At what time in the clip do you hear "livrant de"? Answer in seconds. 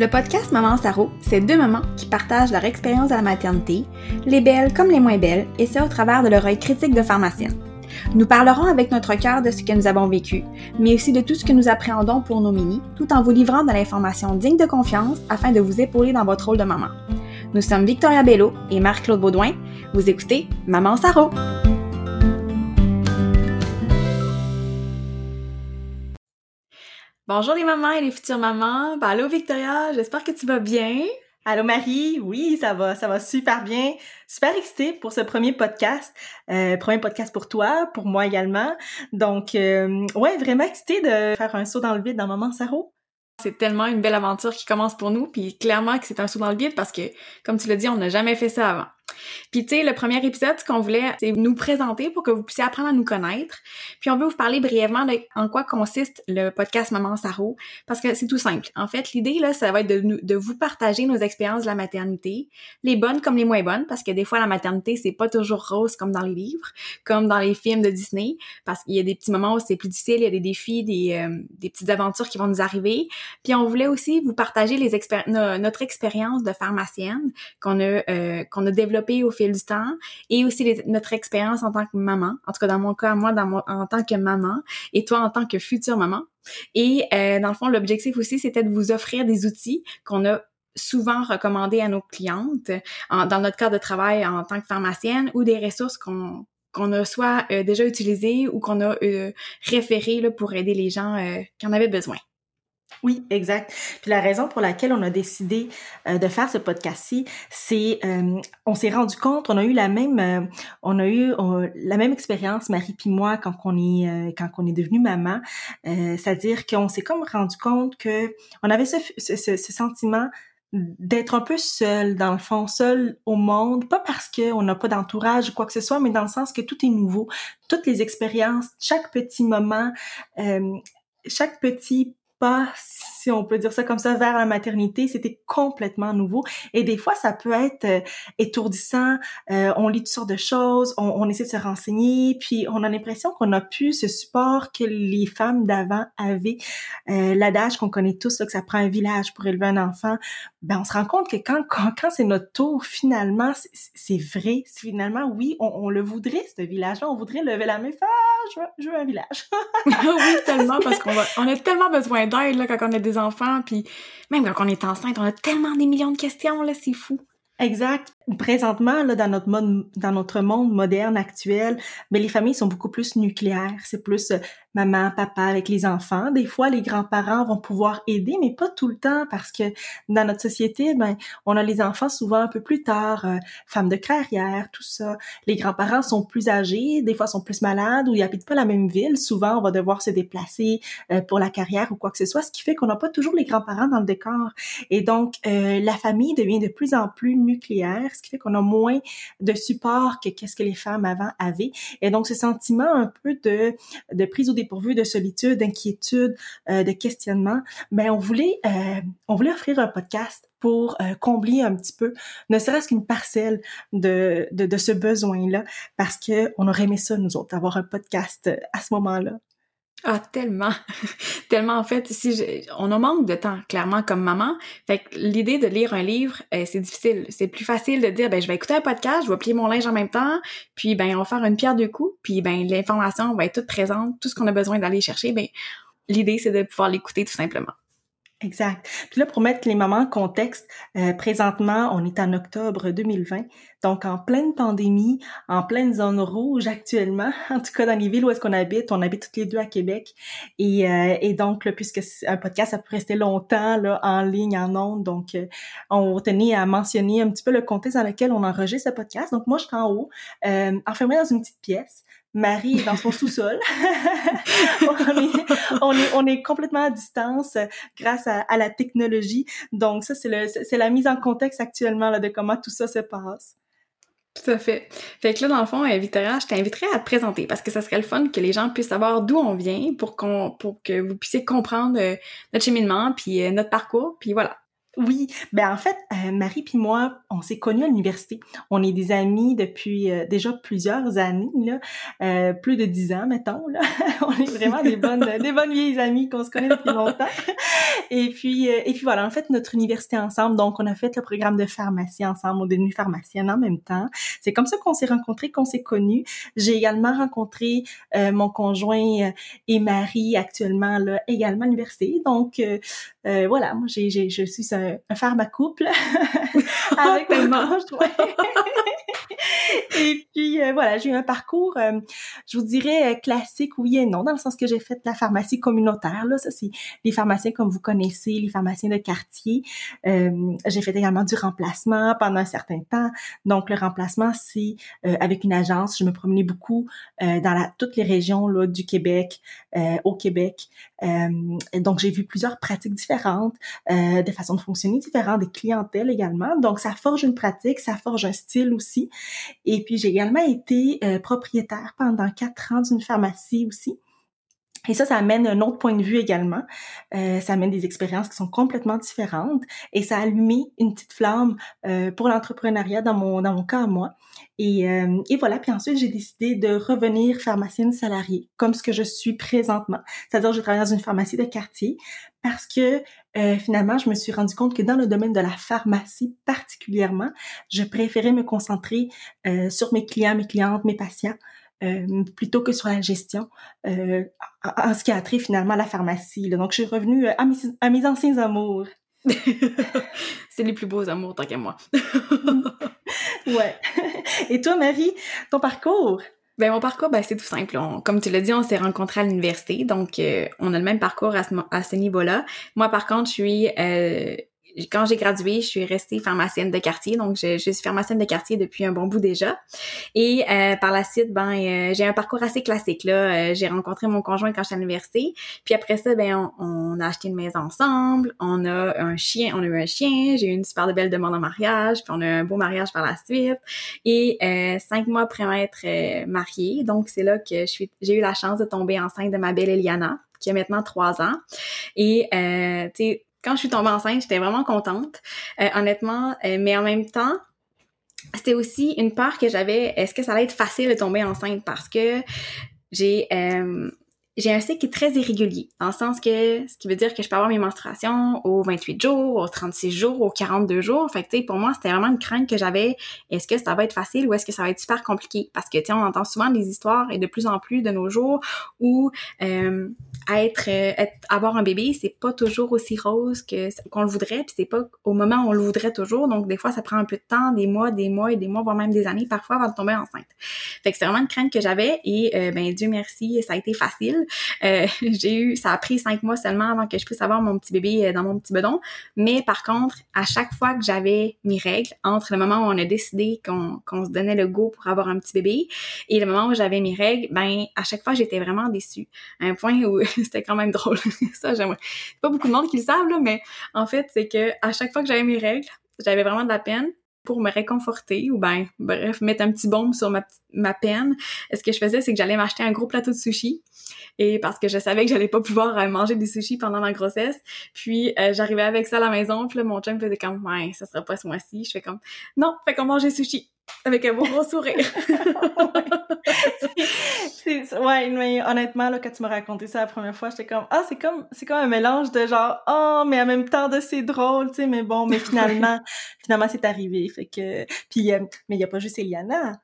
13.32-13.74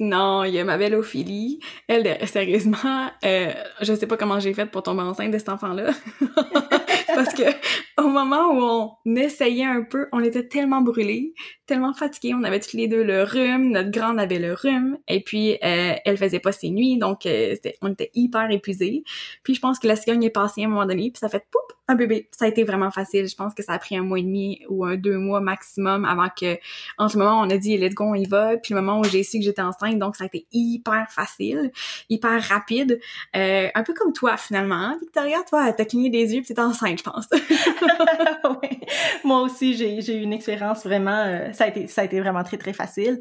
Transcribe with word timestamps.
Non, 0.00 0.42
il 0.42 0.54
y 0.54 0.58
a 0.58 0.64
ma 0.64 0.76
belle 0.76 0.96
Ophélie. 0.96 1.60
Elle, 1.86 2.26
sérieusement, 2.26 3.10
euh, 3.24 3.52
je 3.80 3.94
sais 3.94 4.08
pas 4.08 4.16
comment 4.16 4.40
j'ai 4.40 4.52
fait 4.52 4.66
pour 4.66 4.82
tomber 4.82 5.02
enceinte 5.02 5.30
de 5.30 5.38
cet 5.38 5.48
enfant-là. 5.48 5.92
Parce 7.14 7.32
que 7.32 7.44
au 8.04 8.08
moment 8.08 8.52
où 8.52 8.96
on 9.06 9.16
essayait 9.16 9.64
un 9.64 9.82
peu, 9.82 10.08
on 10.12 10.20
était 10.20 10.46
tellement 10.46 10.82
brûlés, 10.82 11.34
tellement 11.66 11.94
fatigués. 11.94 12.34
On 12.34 12.44
avait 12.44 12.60
toutes 12.60 12.74
les 12.74 12.88
deux 12.88 13.02
le 13.02 13.22
rhume. 13.22 13.70
Notre 13.70 13.90
grande 13.90 14.20
avait 14.20 14.38
le 14.38 14.52
rhume. 14.52 14.98
Et 15.08 15.22
puis, 15.22 15.54
euh, 15.64 15.94
elle 16.04 16.16
faisait 16.16 16.40
pas 16.40 16.52
ses 16.52 16.70
nuits. 16.70 16.98
Donc, 16.98 17.26
euh, 17.26 17.56
on 17.80 17.92
était 17.92 18.10
hyper 18.14 18.50
épuisés. 18.50 19.04
Puis, 19.42 19.54
je 19.54 19.60
pense 19.60 19.78
que 19.78 19.86
la 19.86 19.96
cigogne 19.96 20.22
est 20.24 20.30
passée 20.30 20.62
à 20.62 20.66
un 20.66 20.68
moment 20.68 20.86
donné. 20.86 21.10
Puis, 21.10 21.20
ça 21.20 21.28
fait 21.28 21.44
poup, 21.50 21.74
un 21.88 21.94
bébé. 21.94 22.28
Ça 22.32 22.44
a 22.46 22.48
été 22.48 22.64
vraiment 22.64 22.90
facile. 22.90 23.26
Je 23.28 23.34
pense 23.34 23.54
que 23.54 23.62
ça 23.62 23.72
a 23.72 23.78
pris 23.78 23.96
un 23.96 24.02
mois 24.02 24.18
et 24.18 24.22
demi 24.22 24.60
ou 24.68 24.84
un 24.84 24.96
deux 24.96 25.18
mois 25.18 25.40
maximum 25.40 26.04
avant 26.04 26.28
que, 26.28 26.58
entre 26.98 27.18
le 27.18 27.24
moment 27.24 27.40
on 27.40 27.50
a 27.50 27.56
dit 27.56 27.76
let's 27.76 27.94
go, 27.94 28.04
on 28.04 28.14
y 28.14 28.26
va, 28.26 28.56
puis 28.56 28.74
le 28.74 28.80
moment 28.80 29.00
où 29.00 29.04
j'ai 29.04 29.22
su 29.22 29.38
que 29.38 29.44
j'étais 29.44 29.62
enceinte. 29.62 29.98
Donc, 29.98 30.16
ça 30.16 30.24
a 30.24 30.26
été 30.26 30.46
hyper 30.52 31.06
facile, 31.10 31.72
hyper 32.08 32.42
rapide. 32.42 33.00
Euh, 33.36 33.68
un 33.74 33.82
peu 33.82 33.94
comme 33.94 34.12
toi, 34.12 34.36
finalement. 34.36 34.74
Hein, 34.74 34.98
Victoria, 35.00 35.38
toi, 35.48 35.72
t'as 35.72 35.84
cligné 35.84 36.10
des 36.10 36.34
yeux 36.34 36.42
puis 36.42 36.54
t'es 36.54 36.60
enceinte, 36.60 36.98
je 36.98 37.04
pense. 37.04 37.28
Moi 39.24 39.40
aussi, 39.42 39.74
j'ai, 39.74 40.16
eu 40.16 40.22
une 40.22 40.32
expérience 40.32 40.84
vraiment, 40.84 41.24
euh, 41.26 41.52
ça 41.52 41.64
a 41.64 41.68
été, 41.68 41.86
ça 41.86 42.02
a 42.02 42.04
été 42.04 42.20
vraiment 42.20 42.42
très, 42.44 42.56
très 42.56 42.72
facile. 42.72 43.18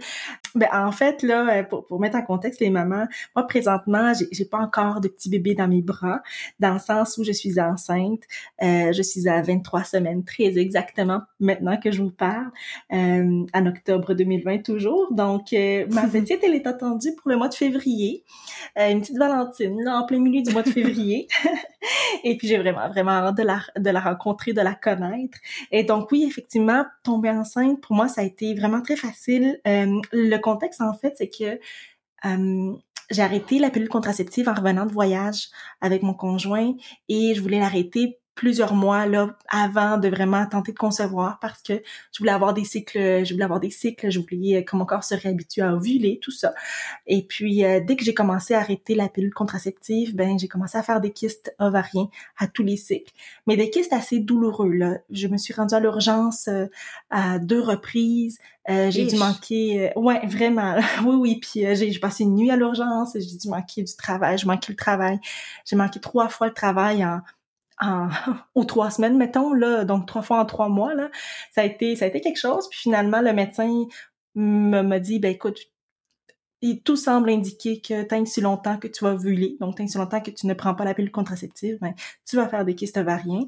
Ben, 0.56 0.70
en 0.72 0.92
fait, 0.92 1.24
là, 1.24 1.60
euh, 1.60 1.64
pour, 1.64 1.86
pour 1.86 2.00
mettre 2.00 2.16
en 2.16 2.22
contexte 2.22 2.60
les 2.62 2.70
mamans, 2.70 3.08
moi, 3.36 3.48
présentement, 3.48 4.14
j'ai, 4.14 4.28
j'ai 4.32 4.46
pas 4.46 4.60
encore 4.60 5.02
de 5.02 5.08
petit 5.08 5.30
bébé 5.30 5.56
dans 5.56 5.68
mes 5.68 5.82
bras, 5.82 6.22
dans 6.60 6.74
le 6.74 6.80
sens 6.80 7.18
où 7.18 7.24
je 7.24 7.32
suis 7.32 7.60
enceinte. 7.60 8.22
Euh, 8.62 8.92
je 8.92 9.02
suis 9.02 9.28
à 9.28 9.42
23 9.42 9.84
semaines, 9.84 10.24
très 10.24 10.58
exactement, 10.58 11.22
maintenant 11.40 11.78
que 11.78 11.92
je 11.92 12.02
vous 12.02 12.12
parle, 12.12 12.52
euh, 12.94 13.46
en 13.54 13.66
octobre 13.66 14.14
2020 14.14 14.60
toujours. 14.60 15.14
Donc, 15.14 15.54
euh, 15.54 15.86
ma 15.92 16.08
petite, 16.08 16.40
elle 16.44 16.56
est 16.56 16.68
attendue 16.68 17.16
pour 17.16 17.30
le 17.32 17.38
mois 17.38 17.50
de 17.50 17.54
février. 17.54 18.24
Euh, 18.78 18.92
une 18.92 19.02
petite 19.02 19.18
Valentine, 19.18 19.82
là, 19.84 20.00
en 20.00 20.06
plein 20.06 20.20
milieu 20.20 20.42
du 20.42 20.52
mois 20.52 20.64
de 20.64 20.70
février. 20.70 21.28
Et 22.24 22.38
puis, 22.38 22.48
j'ai 22.48 22.58
vraiment, 22.58 22.88
vraiment 22.90 23.12
hâte 23.12 23.38
de 23.38 23.44
la, 23.44 23.62
de 23.78 23.90
la 23.90 24.00
rencontrer, 24.00 24.54
de 24.54 24.62
la 24.62 24.74
connaître. 24.74 25.38
Et 25.72 25.84
donc, 25.84 26.12
oui, 26.12 26.26
effectivement, 26.28 26.86
tomber 27.04 27.30
enceinte, 27.30 27.82
pour 27.82 27.96
moi, 27.96 28.08
ça 28.08 28.22
a 28.22 28.24
été 28.24 28.54
vraiment 28.54 28.82
très 28.82 28.96
facile. 28.96 29.60
le 29.66 30.38
contexte, 30.44 30.82
en 30.82 30.94
fait, 30.94 31.16
c'est 31.18 31.30
que 31.30 31.60
j'ai 33.10 33.22
arrêté 33.22 33.60
la 33.60 33.70
pilule 33.70 33.90
contraceptive 33.90 34.48
en 34.48 34.54
revenant 34.54 34.86
de 34.86 34.94
voyage 34.94 35.50
avec 35.82 36.04
mon 36.04 36.14
conjoint 36.14 36.74
et 37.10 37.34
je 37.36 37.42
voulais 37.42 37.60
l'arrêter 37.60 38.20
plusieurs 38.36 38.74
mois 38.74 39.06
là 39.06 39.36
avant 39.48 39.98
de 39.98 40.08
vraiment 40.08 40.46
tenter 40.48 40.72
de 40.72 40.78
concevoir 40.78 41.40
parce 41.40 41.62
que 41.62 41.74
je 42.12 42.20
voulais 42.20 42.32
avoir 42.32 42.54
des 42.54 42.64
cycles 42.64 43.24
je 43.24 43.34
voulais 43.34 43.44
avoir 43.44 43.60
des 43.60 43.70
cycles 43.70 44.10
je 44.10 44.20
voulais 44.20 44.64
que 44.64 44.76
mon 44.76 44.86
corps 44.86 45.04
se 45.04 45.14
réhabitue 45.14 45.62
à 45.62 45.74
ovuler 45.76 46.20
tout 46.22 46.32
ça. 46.32 46.54
Et 47.06 47.24
puis 47.24 47.64
euh, 47.64 47.80
dès 47.86 47.96
que 47.96 48.04
j'ai 48.04 48.14
commencé 48.14 48.54
à 48.54 48.60
arrêter 48.60 48.96
la 48.96 49.08
pilule 49.08 49.34
contraceptive 49.34 50.16
ben 50.16 50.40
j'ai 50.40 50.48
commencé 50.48 50.78
à 50.78 50.84
faire 50.84 51.00
des 51.00 51.12
kystes 51.12 51.56
ovariens 51.60 52.10
à 52.38 52.48
tous 52.48 52.64
les 52.64 52.78
cycles. 52.78 53.14
Mais 53.46 53.56
des 53.56 53.70
kystes 53.70 53.94
assez 53.94 54.20
douloureux 54.20 54.72
là. 54.72 54.98
Je 55.12 55.28
me 55.28 55.38
suis 55.38 55.54
rendue 55.54 55.76
à 55.76 55.80
l'urgence 55.80 56.48
euh, 56.48 56.66
à 57.12 57.40
deux 57.40 57.62
reprises. 57.62 58.40
Euh, 58.70 58.90
j'ai 58.90 59.06
dû 59.06 59.18
manquer 59.18 59.92
ouais 59.96 60.26
vraiment. 60.26 60.76
Oui 61.06 61.16
oui 61.16 61.40
puis 61.40 61.66
j'ai 61.76 62.00
passé 62.00 62.24
une 62.24 62.36
nuit 62.36 62.50
à 62.50 62.56
l'urgence 62.56 63.12
j'ai 63.14 63.38
dû 63.38 63.50
manquer 63.50 63.84
du 63.84 63.96
travail 63.96 64.38
je 64.38 64.48
manquais 64.48 64.72
le 64.72 64.78
travail. 64.78 65.20
J'ai 65.66 65.76
manqué 65.76 66.00
trois 66.00 66.30
fois 66.30 66.48
le 66.48 66.54
travail 66.54 67.06
en 67.06 67.22
en, 67.82 68.10
aux 68.56 68.66
trois 68.66 68.92
semaines, 68.92 69.18
mettons, 69.18 69.54
là, 69.54 69.86
donc 69.86 70.08
trois 70.08 70.22
fois 70.22 70.40
en 70.40 70.46
trois 70.46 70.70
mois, 70.70 70.94
là, 70.96 71.10
ça 71.54 71.62
a 71.62 71.66
été, 71.66 71.96
ça 71.96 72.06
a 72.06 72.08
été 72.08 72.22
quelque 72.22 72.40
chose. 72.40 72.68
Puis 72.70 72.80
finalement, 72.82 73.22
le 73.22 73.34
médecin 73.34 73.86
m'a 74.36 75.00
dit, 75.00 75.20
ben 75.20 75.32
écoute, 75.32 75.58
tout 76.86 76.96
semble 76.96 77.30
indiquer 77.30 77.82
que 77.82 78.04
tant 78.04 78.26
si 78.26 78.40
longtemps 78.40 78.78
que 78.78 78.88
tu 78.88 79.04
vas 79.04 79.14
ovuler, 79.14 79.58
donc 79.60 79.76
tant 79.76 79.88
si 79.88 79.98
longtemps 79.98 80.22
que 80.22 80.32
tu 80.32 80.48
ne 80.48 80.54
prends 80.54 80.74
pas 80.74 80.86
la 80.86 80.94
pilule 80.94 81.12
contraceptive, 81.12 81.78
ben, 81.82 81.94
tu 82.26 82.38
vas 82.38 82.48
faire 82.48 82.64
des 82.64 82.76
kystes 82.76 82.98
ovariens. 82.98 83.46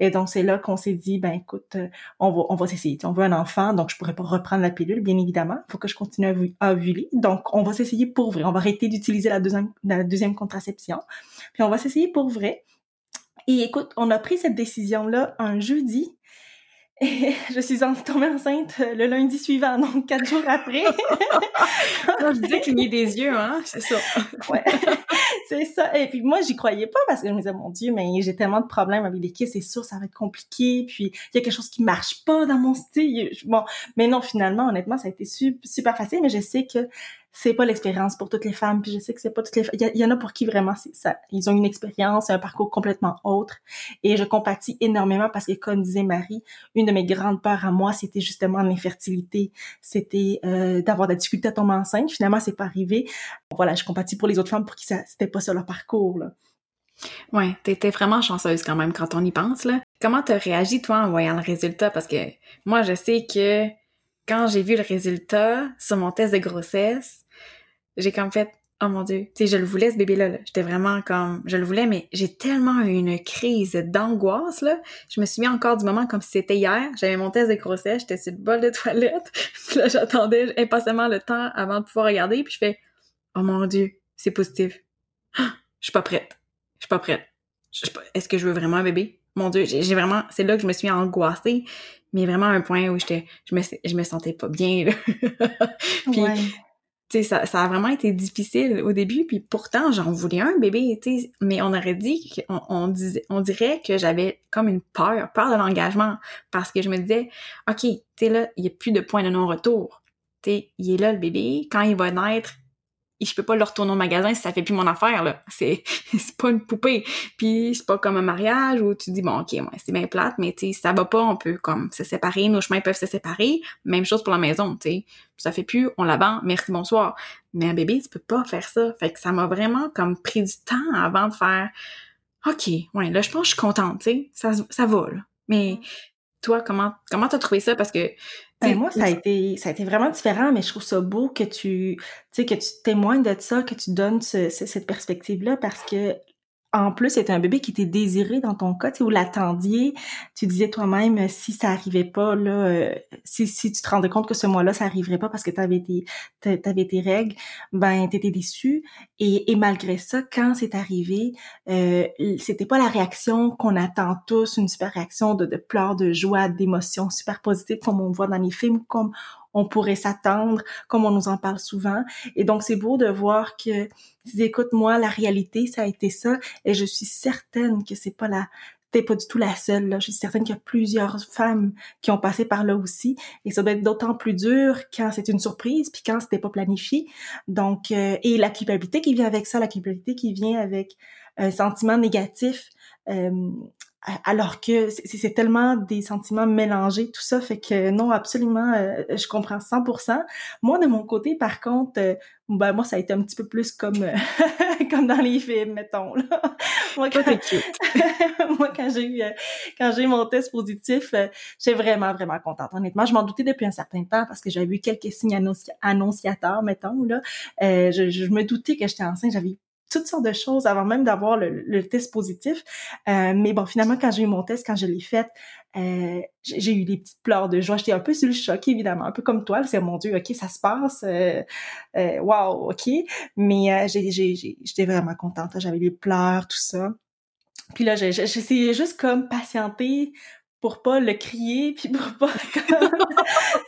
Et 0.00 0.10
donc, 0.10 0.28
c'est 0.28 0.42
là 0.42 0.58
qu'on 0.58 0.76
s'est 0.76 0.94
dit, 0.94 1.18
ben 1.18 1.32
écoute, 1.32 1.76
euh, 1.76 1.88
on 2.18 2.32
va, 2.32 2.42
on 2.48 2.56
va 2.56 2.66
s'essayer. 2.66 2.98
On 3.04 3.12
veut 3.12 3.24
un 3.24 3.32
enfant, 3.32 3.72
donc 3.72 3.90
je 3.90 3.96
pourrais 3.96 4.14
pas 4.14 4.24
reprendre 4.24 4.62
la 4.62 4.70
pilule, 4.70 5.00
bien 5.00 5.16
évidemment. 5.16 5.58
Faut 5.70 5.78
que 5.78 5.88
je 5.88 5.94
continue 5.94 6.54
à 6.60 6.72
ovuler. 6.72 7.08
Donc, 7.12 7.54
on 7.54 7.62
va 7.62 7.72
s'essayer 7.72 8.06
pour 8.06 8.32
vrai. 8.32 8.44
On 8.44 8.52
va 8.52 8.58
arrêter 8.58 8.88
d'utiliser 8.88 9.28
la 9.28 9.38
deuxième, 9.38 9.72
la 9.84 10.02
deuxième 10.02 10.34
contraception. 10.34 10.98
Puis, 11.52 11.62
on 11.62 11.68
va 11.68 11.78
s'essayer 11.78 12.08
pour 12.10 12.28
vrai. 12.28 12.64
Et 13.46 13.62
écoute, 13.62 13.92
on 13.96 14.10
a 14.10 14.18
pris 14.18 14.38
cette 14.38 14.54
décision-là 14.54 15.36
un 15.38 15.60
jeudi. 15.60 16.16
Et 17.00 17.34
je 17.54 17.60
suis 17.60 17.78
tombée 18.04 18.26
enceinte 18.26 18.78
le 18.78 19.06
lundi 19.06 19.38
suivant, 19.38 19.78
donc 19.78 20.06
quatre 20.06 20.24
jours 20.24 20.42
après. 20.46 20.84
je 22.06 22.40
disais 22.40 22.60
cligner 22.60 22.88
des 22.88 23.18
yeux, 23.18 23.36
hein, 23.36 23.60
c'est 23.64 23.82
ça. 23.82 23.96
ouais, 24.48 24.64
c'est 25.48 25.64
ça. 25.66 25.96
Et 25.96 26.08
puis 26.08 26.22
moi, 26.22 26.40
j'y 26.40 26.56
croyais 26.56 26.86
pas 26.86 26.98
parce 27.06 27.20
que 27.20 27.28
je 27.28 27.32
me 27.32 27.38
disais, 27.38 27.52
mon 27.52 27.70
Dieu, 27.70 27.92
mais 27.92 28.06
j'ai 28.22 28.34
tellement 28.34 28.60
de 28.60 28.66
problèmes 28.66 29.04
avec 29.04 29.20
les 29.20 29.30
kids, 29.30 29.46
c'est 29.46 29.60
sûr, 29.60 29.84
ça 29.84 29.98
va 29.98 30.06
être 30.06 30.14
compliqué. 30.14 30.86
Puis 30.88 31.04
il 31.04 31.36
y 31.36 31.38
a 31.38 31.40
quelque 31.42 31.52
chose 31.52 31.68
qui 31.68 31.82
marche 31.82 32.24
pas 32.24 32.46
dans 32.46 32.58
mon 32.58 32.74
style. 32.74 33.30
Bon, 33.44 33.62
mais 33.96 34.08
non, 34.08 34.22
finalement, 34.22 34.68
honnêtement, 34.68 34.96
ça 34.96 35.08
a 35.08 35.10
été 35.10 35.24
super 35.24 35.96
facile, 35.96 36.20
mais 36.22 36.30
je 36.30 36.40
sais 36.40 36.66
que 36.66 36.88
c'est 37.38 37.52
pas 37.52 37.66
l'expérience 37.66 38.16
pour 38.16 38.30
toutes 38.30 38.46
les 38.46 38.54
femmes, 38.54 38.80
puis 38.80 38.92
je 38.92 38.98
sais 38.98 39.12
que 39.12 39.20
c'est 39.20 39.30
pas 39.30 39.42
toutes 39.42 39.56
les 39.56 39.68
il 39.74 40.00
y, 40.00 40.04
en 40.06 40.10
a 40.10 40.16
pour 40.16 40.32
qui 40.32 40.46
vraiment 40.46 40.74
c'est 40.74 40.96
ça, 40.96 41.16
ils 41.30 41.50
ont 41.50 41.52
une 41.52 41.66
expérience, 41.66 42.30
un 42.30 42.38
parcours 42.38 42.70
complètement 42.70 43.16
autre 43.24 43.56
et 44.02 44.16
je 44.16 44.24
compatis 44.24 44.78
énormément 44.80 45.28
parce 45.30 45.44
que 45.44 45.52
comme 45.52 45.82
disait 45.82 46.02
Marie, 46.02 46.42
une 46.74 46.86
de 46.86 46.92
mes 46.92 47.04
grandes 47.04 47.42
peurs 47.42 47.66
à 47.66 47.70
moi, 47.70 47.92
c'était 47.92 48.22
justement 48.22 48.62
l'infertilité, 48.62 49.52
c'était 49.82 50.40
euh, 50.46 50.80
d'avoir 50.80 51.08
de 51.08 51.12
la 51.12 51.18
difficulté 51.18 51.48
à 51.48 51.52
tomber 51.52 51.74
enceinte, 51.74 52.10
finalement 52.10 52.40
c'est 52.40 52.56
pas 52.56 52.64
arrivé. 52.64 53.06
Voilà, 53.54 53.74
je 53.74 53.84
compatis 53.84 54.16
pour 54.16 54.28
les 54.28 54.38
autres 54.38 54.50
femmes 54.50 54.64
pour 54.64 54.74
qui 54.74 54.86
ça 54.86 55.04
c'était 55.06 55.26
pas 55.26 55.40
ça 55.40 55.52
leur 55.52 55.66
parcours 55.66 56.18
là. 56.18 56.32
Ouais, 57.34 57.54
t'étais 57.64 57.90
vraiment 57.90 58.22
chanceuse 58.22 58.62
quand 58.62 58.76
même 58.76 58.94
quand 58.94 59.14
on 59.14 59.22
y 59.22 59.30
pense 59.30 59.64
là. 59.64 59.82
Comment 60.00 60.22
t'as 60.22 60.38
réagi 60.38 60.80
toi 60.80 61.00
en 61.00 61.10
voyant 61.10 61.34
le 61.34 61.42
résultat? 61.42 61.90
Parce 61.90 62.06
que 62.06 62.30
moi 62.64 62.80
je 62.80 62.94
sais 62.94 63.26
que 63.30 63.68
quand 64.26 64.48
j'ai 64.48 64.62
vu 64.62 64.74
le 64.74 64.82
résultat 64.82 65.68
sur 65.78 65.96
mon 65.96 66.10
test 66.10 66.32
de 66.32 66.38
grossesse, 66.38 67.25
j'ai 67.96 68.12
comme 68.12 68.32
fait 68.32 68.50
oh 68.82 68.88
mon 68.88 69.04
dieu, 69.04 69.26
tu 69.34 69.46
sais 69.46 69.46
je 69.46 69.56
le 69.56 69.64
voulais 69.64 69.90
ce 69.90 69.96
bébé 69.96 70.16
là, 70.16 70.30
j'étais 70.44 70.62
vraiment 70.62 71.00
comme 71.00 71.42
je 71.46 71.56
le 71.56 71.64
voulais 71.64 71.86
mais 71.86 72.08
j'ai 72.12 72.34
tellement 72.34 72.82
eu 72.82 72.92
une 72.92 73.18
crise 73.22 73.72
d'angoisse 73.74 74.60
là, 74.60 74.80
je 75.08 75.20
me 75.20 75.26
suis 75.26 75.40
mis 75.40 75.48
encore 75.48 75.76
du 75.76 75.84
moment 75.84 76.06
comme 76.06 76.20
si 76.20 76.32
c'était 76.32 76.56
hier, 76.56 76.90
j'avais 76.98 77.16
mon 77.16 77.30
test 77.30 77.48
de 77.48 77.54
grossesse, 77.54 78.02
j'étais 78.02 78.18
sur 78.18 78.32
le 78.32 78.38
bol 78.38 78.60
de 78.60 78.70
toilette, 78.82 79.30
puis 79.32 79.78
là 79.78 79.88
j'attendais 79.88 80.52
impatiemment 80.60 81.08
le 81.08 81.20
temps 81.20 81.50
avant 81.54 81.80
de 81.80 81.84
pouvoir 81.86 82.06
regarder 82.06 82.42
puis 82.42 82.52
je 82.52 82.58
fais 82.58 82.78
oh 83.34 83.42
mon 83.42 83.66
dieu, 83.66 83.92
c'est 84.16 84.30
positif. 84.30 84.78
je 85.38 85.42
suis 85.80 85.92
pas 85.92 86.02
prête. 86.02 86.38
Je 86.78 86.84
suis 86.84 86.88
pas 86.88 86.98
prête. 86.98 87.22
Est-ce 88.14 88.28
que 88.28 88.38
je 88.38 88.46
veux 88.46 88.52
vraiment 88.52 88.78
un 88.78 88.82
bébé? 88.82 89.20
Mon 89.34 89.50
dieu, 89.50 89.64
j'ai 89.64 89.94
vraiment 89.94 90.22
c'est 90.30 90.44
là 90.44 90.56
que 90.56 90.62
je 90.62 90.66
me 90.66 90.72
suis 90.72 90.90
angoissée 90.90 91.64
mais 92.12 92.24
vraiment 92.24 92.46
un 92.46 92.62
point 92.62 92.88
où 92.88 92.98
j'étais 92.98 93.26
je 93.44 93.54
me 93.54 93.60
je 93.62 93.94
me 93.94 94.02
sentais 94.02 94.32
pas 94.32 94.48
bien 94.48 94.86
là. 94.86 94.92
puis 96.10 96.12
tu 96.12 96.20
ça, 97.10 97.46
ça 97.46 97.62
a 97.62 97.68
vraiment 97.68 97.88
été 97.88 98.12
difficile 98.12 98.82
au 98.82 98.92
début, 98.92 99.24
puis 99.26 99.40
pourtant, 99.40 99.92
j'en 99.92 100.10
voulais 100.10 100.40
un 100.40 100.58
bébé, 100.58 100.98
tu 101.02 101.30
mais 101.40 101.62
on 101.62 101.68
aurait 101.68 101.94
dit, 101.94 102.32
on, 102.48 102.60
on, 102.68 102.88
disait, 102.88 103.22
on 103.30 103.40
dirait 103.40 103.80
que 103.84 103.96
j'avais 103.98 104.40
comme 104.50 104.68
une 104.68 104.80
peur, 104.80 105.30
peur 105.32 105.50
de 105.50 105.56
l'engagement, 105.56 106.16
parce 106.50 106.72
que 106.72 106.82
je 106.82 106.88
me 106.88 106.98
disais, 106.98 107.30
OK, 107.68 107.80
tu 107.80 107.98
sais, 108.18 108.28
là, 108.28 108.48
il 108.56 108.62
n'y 108.62 108.68
a 108.68 108.72
plus 108.72 108.92
de 108.92 109.00
point 109.00 109.22
de 109.22 109.28
non-retour. 109.28 110.02
Il 110.46 110.94
est 110.94 110.96
là, 110.96 111.12
le 111.12 111.18
bébé, 111.18 111.68
quand 111.70 111.82
il 111.82 111.96
va 111.96 112.10
naître, 112.10 112.54
je 113.24 113.34
peux 113.34 113.42
pas 113.42 113.56
le 113.56 113.64
retourner 113.64 113.92
au 113.92 113.96
magasin 113.96 114.34
si 114.34 114.42
ça 114.42 114.52
fait 114.52 114.62
plus 114.62 114.74
mon 114.74 114.86
affaire 114.86 115.22
là. 115.22 115.42
C'est 115.48 115.82
c'est 115.86 116.36
pas 116.36 116.50
une 116.50 116.60
poupée. 116.60 117.04
Puis 117.38 117.74
c'est 117.74 117.86
pas 117.86 117.98
comme 117.98 118.16
un 118.16 118.22
mariage 118.22 118.82
où 118.82 118.94
tu 118.94 119.10
dis 119.10 119.22
bon 119.22 119.40
ok 119.40 119.52
ouais, 119.52 119.78
c'est 119.84 119.92
bien 119.92 120.06
plate 120.06 120.34
mais 120.38 120.52
tu 120.52 120.72
ça 120.72 120.92
va 120.92 121.04
pas 121.04 121.22
on 121.22 121.36
peut 121.36 121.56
comme 121.56 121.90
se 121.92 122.04
séparer 122.04 122.48
nos 122.48 122.60
chemins 122.60 122.80
peuvent 122.80 122.96
se 122.96 123.06
séparer. 123.06 123.60
Même 123.84 124.04
chose 124.04 124.22
pour 124.22 124.32
la 124.32 124.38
maison 124.38 124.76
tu 124.76 124.90
sais. 124.90 125.04
Ça 125.38 125.52
fait 125.52 125.62
plus 125.62 125.88
on 125.96 126.04
la 126.04 126.16
vend 126.16 126.40
merci 126.42 126.72
bonsoir. 126.72 127.16
Mais 127.54 127.70
un 127.70 127.74
bébé 127.74 128.00
tu 128.02 128.08
peux 128.08 128.20
pas 128.20 128.44
faire 128.44 128.68
ça. 128.68 128.92
Fait 129.00 129.12
que 129.12 129.18
ça 129.18 129.32
m'a 129.32 129.46
vraiment 129.46 129.88
comme 129.94 130.20
pris 130.20 130.42
du 130.42 130.54
temps 130.64 130.94
avant 130.94 131.28
de 131.28 131.34
faire 131.34 131.70
ok 132.44 132.68
ouais 132.94 133.10
là 133.10 133.22
je 133.22 133.30
pense 133.30 133.42
que 133.42 133.48
je 133.48 133.52
suis 133.52 133.60
contente 133.60 134.00
tu 134.00 134.10
sais. 134.10 134.30
Ça 134.32 134.52
ça 134.68 134.84
va 134.84 135.08
là. 135.10 135.20
Mais 135.48 135.80
toi 136.42 136.60
comment 136.60 136.94
comment 137.10 137.28
t'as 137.28 137.38
trouvé 137.38 137.60
ça? 137.60 137.74
Parce 137.76 137.90
que 137.90 138.10
ben, 138.60 138.74
moi, 138.74 138.90
ça 138.90 139.04
a 139.04 139.10
été, 139.10 139.56
ça 139.56 139.68
a 139.68 139.72
été 139.72 139.84
vraiment 139.84 140.10
différent, 140.10 140.50
mais 140.52 140.62
je 140.62 140.68
trouve 140.68 140.82
ça 140.82 141.00
beau 141.00 141.28
que 141.28 141.44
tu, 141.44 141.96
tu 141.96 142.02
sais, 142.32 142.46
que 142.46 142.54
tu 142.54 142.68
témoignes 142.82 143.22
de 143.22 143.36
ça, 143.38 143.62
que 143.62 143.74
tu 143.74 143.92
donnes 143.92 144.22
cette 144.22 144.86
perspective-là, 144.86 145.56
parce 145.56 145.82
que 145.84 146.16
en 146.72 146.92
plus, 146.92 147.10
c'était 147.10 147.32
un 147.32 147.38
bébé 147.38 147.60
qui 147.60 147.70
était 147.70 147.86
désiré 147.86 148.40
dans 148.40 148.54
ton 148.54 148.74
cas, 148.74 148.90
tu 148.90 149.04
sais, 149.04 149.10
l'attendiez. 149.10 149.94
Tu 150.34 150.46
disais 150.46 150.68
toi-même, 150.68 151.16
euh, 151.18 151.28
si 151.28 151.52
ça 151.52 151.70
arrivait 151.70 152.04
pas, 152.04 152.34
là, 152.34 152.50
euh, 152.50 152.94
si, 153.24 153.46
si 153.46 153.72
tu 153.72 153.80
te 153.80 153.88
rendais 153.88 154.08
compte 154.08 154.28
que 154.28 154.34
ce 154.34 154.46
mois-là, 154.46 154.72
ça 154.74 154.84
arriverait 154.84 155.18
pas 155.18 155.28
parce 155.28 155.42
que 155.42 155.50
tu 155.50 155.60
avais 155.60 155.82
tes, 155.82 156.04
t'avais 156.40 156.86
tes 156.86 157.00
règles, 157.00 157.34
ben, 157.72 158.08
t'étais 158.08 158.30
déçu. 158.30 158.84
Et, 159.18 159.50
et 159.50 159.56
malgré 159.56 159.96
ça, 159.96 160.22
quand 160.22 160.54
c'est 160.54 160.74
arrivé, 160.74 161.32
euh, 161.68 162.06
c'était 162.38 162.66
pas 162.66 162.78
la 162.78 162.88
réaction 162.88 163.50
qu'on 163.50 163.76
attend 163.76 164.16
tous, 164.26 164.56
une 164.58 164.68
super 164.68 164.92
réaction 164.92 165.34
de, 165.34 165.46
de 165.46 165.56
pleurs, 165.56 165.96
de 165.96 166.12
joie, 166.12 166.48
d'émotions 166.48 167.10
super 167.10 167.40
positives 167.40 167.78
comme 167.78 168.00
on 168.00 168.10
voit 168.10 168.26
dans 168.26 168.38
les 168.38 168.50
films, 168.50 168.84
comme 168.86 169.12
on 169.56 169.64
pourrait 169.66 169.96
s'attendre, 169.96 170.62
comme 170.86 171.06
on 171.06 171.10
nous 171.10 171.28
en 171.28 171.38
parle 171.38 171.58
souvent. 171.58 172.04
Et 172.36 172.44
donc, 172.44 172.62
c'est 172.62 172.76
beau 172.76 172.98
de 172.98 173.08
voir 173.08 173.56
que, 173.56 173.88
écoute, 174.38 174.68
moi, 174.72 174.98
la 174.98 175.08
réalité, 175.08 175.66
ça 175.66 175.82
a 175.82 175.86
été 175.86 176.10
ça, 176.10 176.38
et 176.66 176.74
je 176.74 176.84
suis 176.84 177.06
certaine 177.06 177.82
que 177.82 177.94
c'est 177.94 178.14
pas 178.14 178.28
la, 178.28 178.48
t'es 178.90 179.02
pas 179.02 179.16
du 179.16 179.26
tout 179.26 179.38
la 179.38 179.54
seule. 179.56 179.88
Là. 179.88 179.98
Je 179.98 180.04
suis 180.04 180.12
certaine 180.12 180.44
qu'il 180.44 180.54
y 180.54 180.58
a 180.58 180.60
plusieurs 180.62 181.24
femmes 181.24 181.72
qui 182.02 182.10
ont 182.10 182.18
passé 182.18 182.44
par 182.44 182.64
là 182.64 182.76
aussi, 182.76 183.16
et 183.46 183.50
ça 183.50 183.62
doit 183.62 183.72
être 183.72 183.82
d'autant 183.82 184.14
plus 184.14 184.34
dur 184.34 184.82
quand 184.94 185.10
c'est 185.10 185.28
une 185.28 185.38
surprise, 185.38 185.88
puis 185.88 186.02
quand 186.04 186.20
c'était 186.20 186.38
pas 186.38 186.50
planifié. 186.50 187.06
Donc, 187.48 187.90
euh, 187.92 188.18
et 188.22 188.36
la 188.36 188.50
culpabilité 188.50 189.00
qui 189.00 189.14
vient 189.14 189.26
avec 189.26 189.46
ça, 189.46 189.58
la 189.58 189.68
culpabilité 189.68 190.14
qui 190.14 190.34
vient 190.34 190.60
avec 190.60 190.96
un 191.38 191.50
sentiment 191.50 191.96
négatif. 191.96 192.68
Euh, 193.08 193.50
alors 194.24 194.60
que 194.60 194.88
c'est 194.90 195.34
tellement 195.34 195.74
des 195.76 196.00
sentiments 196.00 196.46
mélangés, 196.46 197.10
tout 197.10 197.22
ça 197.22 197.40
fait 197.40 197.58
que 197.58 197.90
non, 197.90 198.12
absolument, 198.12 198.72
euh, 198.74 199.02
je 199.10 199.26
comprends 199.26 199.58
100%. 199.58 200.24
Moi, 200.62 200.78
de 200.78 200.86
mon 200.86 201.02
côté, 201.02 201.34
par 201.34 201.60
contre, 201.60 201.98
euh, 201.98 202.14
ben 202.48 202.72
moi, 202.72 202.84
ça 202.84 202.96
a 202.96 202.98
été 203.00 203.12
un 203.12 203.22
petit 203.22 203.34
peu 203.34 203.48
plus 203.48 203.72
comme 203.72 204.02
euh, 204.02 204.14
comme 204.90 205.08
dans 205.08 205.20
les 205.20 205.40
films, 205.40 205.72
mettons. 205.72 206.14
Là. 206.14 206.24
Moi, 206.96 207.10
quand, 207.10 207.22
moi, 208.58 208.72
quand 208.74 208.88
j'ai 208.88 209.06
eu 209.06 209.22
quand 209.76 209.92
j'ai 209.94 210.04
eu 210.04 210.06
mon 210.06 210.24
test 210.24 210.50
positif, 210.50 211.14
j'étais 211.58 211.76
vraiment 211.76 212.14
vraiment 212.14 212.38
contente. 212.38 212.70
Honnêtement, 212.72 213.04
je 213.04 213.12
m'en 213.12 213.22
doutais 213.22 213.42
depuis 213.42 213.66
un 213.66 213.70
certain 213.70 214.02
temps 214.04 214.24
parce 214.26 214.40
que 214.40 214.48
j'avais 214.48 214.76
eu 214.76 214.80
quelques 214.80 215.12
signes 215.12 215.38
annonciateurs, 215.82 216.62
mettons 216.62 217.04
là. 217.04 217.20
Je, 217.60 218.08
je, 218.08 218.30
me 218.30 218.44
doutais 218.44 218.78
que 218.78 218.88
j'étais 218.88 219.04
enceinte, 219.04 219.32
j'avais 219.32 219.58
toutes 219.90 220.06
sortes 220.06 220.24
de 220.24 220.32
choses 220.32 220.66
avant 220.66 220.84
même 220.84 221.04
d'avoir 221.04 221.36
le, 221.36 221.88
test 221.88 222.12
positif. 222.12 222.62
Euh, 223.08 223.32
mais 223.34 223.52
bon, 223.52 223.66
finalement, 223.66 223.96
quand 223.96 224.10
j'ai 224.10 224.22
eu 224.22 224.26
mon 224.26 224.42
test, 224.42 224.66
quand 224.66 224.76
je 224.76 224.86
l'ai 224.86 225.00
fait, 225.00 225.28
euh, 225.76 226.20
j'ai 226.42 226.74
eu 226.74 226.84
des 226.84 226.98
petites 226.98 227.22
pleurs 227.22 227.48
de 227.48 227.60
joie. 227.60 227.76
J'étais 227.76 227.92
un 227.92 228.00
peu 228.00 228.14
sur 228.14 228.28
le 228.28 228.34
choc, 228.34 228.66
évidemment, 228.68 229.04
un 229.04 229.12
peu 229.12 229.22
comme 229.22 229.44
toi. 229.44 229.62
C'est 229.64 229.80
mon 229.80 229.98
Dieu, 229.98 230.16
ok, 230.16 230.34
ça 230.34 230.48
se 230.48 230.58
passe. 230.58 231.04
Euh, 231.04 231.42
euh 231.96 232.18
wow, 232.20 232.70
ok. 232.70 232.90
Mais 233.36 233.86
j'étais 233.88 234.86
vraiment 234.86 235.14
contente. 235.14 235.52
J'avais 235.58 235.78
les 235.78 235.90
pleurs, 235.90 236.48
tout 236.48 236.58
ça. 236.58 236.90
Puis 237.74 237.84
là, 237.84 237.96
j'essayais 237.96 238.74
juste 238.74 238.98
comme 238.98 239.28
patienter 239.28 240.12
pour 240.60 240.82
pas 240.82 241.00
le 241.00 241.12
crier 241.14 241.72
puis 241.76 241.88
pour 241.88 242.18
pas 242.18 242.32
tu 242.32 242.60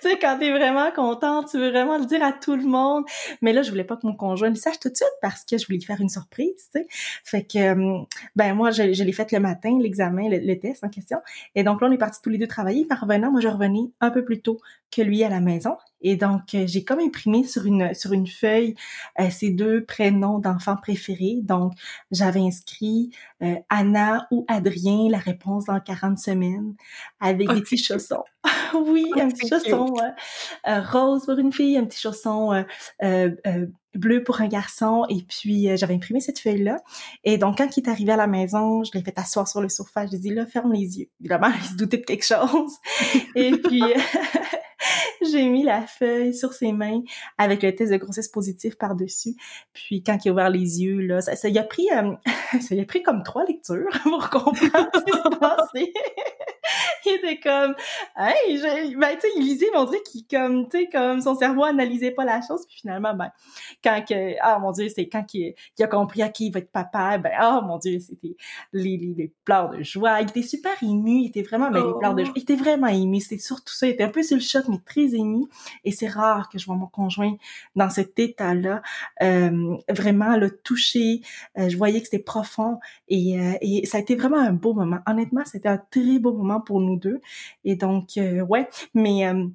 sais 0.03 0.19
quand 0.19 0.39
t'es 0.39 0.51
vraiment 0.51 0.91
contente 0.93 1.49
tu 1.51 1.59
veux 1.59 1.71
vraiment 1.71 1.99
le 1.99 2.07
dire 2.07 2.23
à 2.23 2.33
tout 2.33 2.57
le 2.57 2.65
monde. 2.65 3.05
Mais 3.43 3.53
là 3.53 3.63
je 3.63 3.71
voulais 3.71 3.85
pas 3.85 3.97
que 3.97 4.07
mon 4.07 4.15
conjoint 4.15 4.51
le 4.51 4.55
sache 4.55 4.81
tout 4.81 4.89
de 4.89 4.97
suite 4.97 5.09
parce 5.23 5.45
que 5.45 5.59
je 5.59 5.67
voulais 5.67 5.79
lui 5.79 5.85
faire 5.85 6.01
une 6.01 6.09
surprise 6.09 6.69
tu 6.73 6.81
sais. 6.81 6.87
Fait 7.25 7.45
que 7.45 7.59
euh, 7.59 8.05
ben 8.37 8.55
moi 8.55 8.71
je, 8.71 8.83
l'ai 8.83 9.13
fait 9.13 9.31
le 9.33 9.41
matin 9.41 9.77
l'examen 9.81 10.29
le, 10.29 10.59
test 10.59 10.83
en 10.85 10.89
question. 10.89 11.19
Et 11.55 11.63
donc 11.63 11.81
là 11.81 11.89
on 11.89 11.93
est 11.93 11.99
partis 11.99 12.21
tous 12.23 12.31
les 12.31 12.39
deux 12.39 12.47
travailler. 12.47 12.85
Par 12.85 13.01
revenant 13.01 13.31
moi 13.31 13.41
je 13.41 13.49
revenais 13.49 13.91
un 14.01 14.11
peu 14.11 14.25
plus 14.25 14.41
tôt 14.41 14.59
que 14.91 15.03
lui 15.03 15.23
à 15.25 15.29
la 15.29 15.41
maison. 15.41 15.77
Et 16.01 16.17
donc, 16.17 16.55
euh, 16.55 16.65
j'ai 16.67 16.85
comme 16.85 17.01
imprimé 17.01 17.45
sur 17.45 17.67
une 17.67 17.93
sur 17.93 18.13
une 18.13 18.27
feuille 18.27 18.75
euh, 19.21 19.31
ces 19.31 19.51
deux 19.51 19.85
prénoms 19.85 20.39
d'enfants 20.39 20.77
préférés. 20.77 21.39
Donc, 21.43 21.73
j'avais 22.11 22.41
inscrit 22.41 23.11
euh, 23.43 23.57
Anna 23.69 24.29
ou 24.31 24.45
Adrien, 24.49 25.09
la 25.11 25.19
réponse 25.19 25.65
dans 25.65 25.81
40 25.81 26.19
semaines, 26.19 26.75
avec 27.21 27.49
des 27.49 27.61
petits 27.61 27.79
chaussons. 27.79 28.25
oui, 28.75 29.05
oh, 29.15 29.21
un 29.21 29.29
petit 29.29 29.49
chausson 29.49 29.95
rose 30.67 31.27
pour 31.27 31.39
une 31.39 31.53
fille, 31.53 31.77
un 31.77 31.85
petit 31.85 32.01
chausson 32.01 32.65
bleu 33.95 34.23
pour 34.23 34.41
un 34.41 34.49
garçon. 34.49 35.05
Et 35.09 35.23
puis, 35.29 35.77
j'avais 35.77 35.95
imprimé 35.95 36.21
cette 36.21 36.39
feuille-là. 36.39 36.83
Et 37.25 37.39
donc, 37.39 37.59
quand 37.59 37.77
il 37.77 37.85
est 37.85 37.89
arrivé 37.89 38.13
à 38.13 38.17
la 38.17 38.27
maison, 38.27 38.85
je 38.85 38.91
l'ai 38.95 39.03
fait 39.03 39.19
asseoir 39.19 39.49
sur 39.49 39.61
le 39.61 39.69
sofa. 39.69 40.07
Je 40.07 40.11
lui 40.11 40.17
ai 40.17 40.21
dit, 40.21 40.35
là, 40.35 40.47
ferme 40.47 40.73
les 40.73 40.99
yeux. 40.99 41.07
Évidemment, 41.21 41.51
il 41.63 41.69
se 41.69 41.75
doutait 41.75 41.99
de 41.99 42.05
quelque 42.05 42.25
chose. 42.25 42.73
et 43.35 43.53
puis... 43.53 43.83
j'ai 45.23 45.49
mis 45.49 45.63
la 45.63 45.83
feuille 45.83 46.35
sur 46.35 46.53
ses 46.53 46.73
mains 46.73 47.01
avec 47.37 47.63
le 47.63 47.75
test 47.75 47.93
de 47.93 47.97
grossesse 47.97 48.29
positif 48.29 48.77
par-dessus. 48.77 49.35
Puis 49.73 50.03
quand 50.03 50.25
il 50.25 50.29
a 50.29 50.33
ouvert 50.33 50.51
les 50.51 50.83
yeux, 50.83 51.01
là, 51.01 51.21
ça, 51.21 51.37
ça 51.37 51.49
y 51.49 51.59
a 51.59 51.65
pris, 51.65 51.89
euh, 51.93 52.13
ça 52.61 52.75
y 52.75 52.81
a 52.81 52.85
pris 52.85 53.03
comme 53.03 53.23
trois 53.23 53.45
lectures 53.45 53.89
pour 54.03 54.31
comprendre 54.31 54.91
ce 54.95 55.05
qui 55.05 55.13
s'est 55.13 55.39
passé. 55.39 55.93
il 57.07 57.15
était 57.15 57.41
comme, 57.41 57.75
hey, 58.17 58.95
ben, 58.97 59.15
tu 59.15 59.21
sais, 59.21 59.29
il 59.37 59.45
lisait, 59.45 59.71
mon 59.75 59.85
Dieu, 59.85 59.99
qui, 60.05 60.27
comme, 60.27 60.69
tu 60.69 60.79
sais, 60.79 60.89
comme 60.91 61.21
son 61.21 61.35
cerveau 61.35 61.65
analysait 61.65 62.11
pas 62.11 62.25
la 62.25 62.41
chose, 62.41 62.67
puis 62.67 62.79
finalement, 62.81 63.15
ben, 63.15 63.31
quand 63.83 64.05
que, 64.09 64.35
ah, 64.41 64.59
mon 64.59 64.73
Dieu, 64.73 64.89
c'est 64.95 65.09
quand 65.09 65.25
il, 65.35 65.55
a 65.81 65.87
compris 65.87 66.23
à 66.23 66.29
qui 66.29 66.47
il 66.47 66.53
va 66.53 66.61
être 66.61 66.71
papa, 66.71 67.19
ben, 67.19 67.33
ah, 67.37 67.63
mon 67.65 67.79
Dieu, 67.79 67.99
c'était 68.01 68.37
les, 68.73 68.97
les, 68.97 69.15
les, 69.17 69.33
pleurs 69.45 69.71
de 69.71 69.83
joie. 69.83 70.21
Il 70.21 70.29
était 70.29 70.43
super 70.43 70.73
ému, 70.83 71.23
il 71.23 71.27
était 71.29 71.43
vraiment, 71.43 71.71
ben, 71.71 71.87
les 71.87 71.99
pleurs 71.99 72.15
de 72.15 72.25
joie, 72.25 72.35
il 72.37 72.43
était 72.43 72.57
vraiment 72.57 72.89
ému, 72.89 73.21
c'était 73.21 73.39
surtout 73.41 73.75
ça, 73.75 73.87
il 73.87 73.91
était 73.91 74.05
un 74.05 74.11
peu 74.11 74.23
sur 74.23 74.37
le 74.37 74.43
choc, 74.43 74.68
mais 74.69 74.79
très 74.85 75.15
ému, 75.15 75.47
et 75.85 75.93
c'est 75.93 76.09
rare 76.09 76.49
que 76.49 76.59
je 76.59 76.67
vois 76.67 76.77
mon 76.77 76.87
conjoint 76.87 77.35
dans 77.77 77.91
cet 77.91 78.19
état-là, 78.19 78.83
euh, 79.23 79.77
vraiment 79.89 80.37
le 80.37 80.51
toucher, 80.51 81.21
euh, 81.59 81.69
je 81.69 81.77
voyais 81.77 82.01
que 82.01 82.07
c'était 82.07 82.23
profond, 82.23 82.79
et, 83.09 83.39
euh, 83.41 83.55
et 83.61 83.87
ça 83.87 83.99
a 83.99 84.01
été 84.01 84.15
vraiment 84.17 84.39
un 84.41 84.53
beau 84.53 84.75
moment. 84.75 84.99
Honnêtement, 85.07 85.43
c'était 85.45 85.69
un 85.69 85.79
très 85.91 86.19
beau 86.19 86.33
moment 86.33 86.61
pour 86.61 86.81
nous 86.81 86.97
deux. 86.97 87.21
Et 87.65 87.77
donc, 87.77 88.17
euh, 88.17 88.41
ouais, 88.43 88.69
mais 88.95 89.27
euh, 89.27 89.47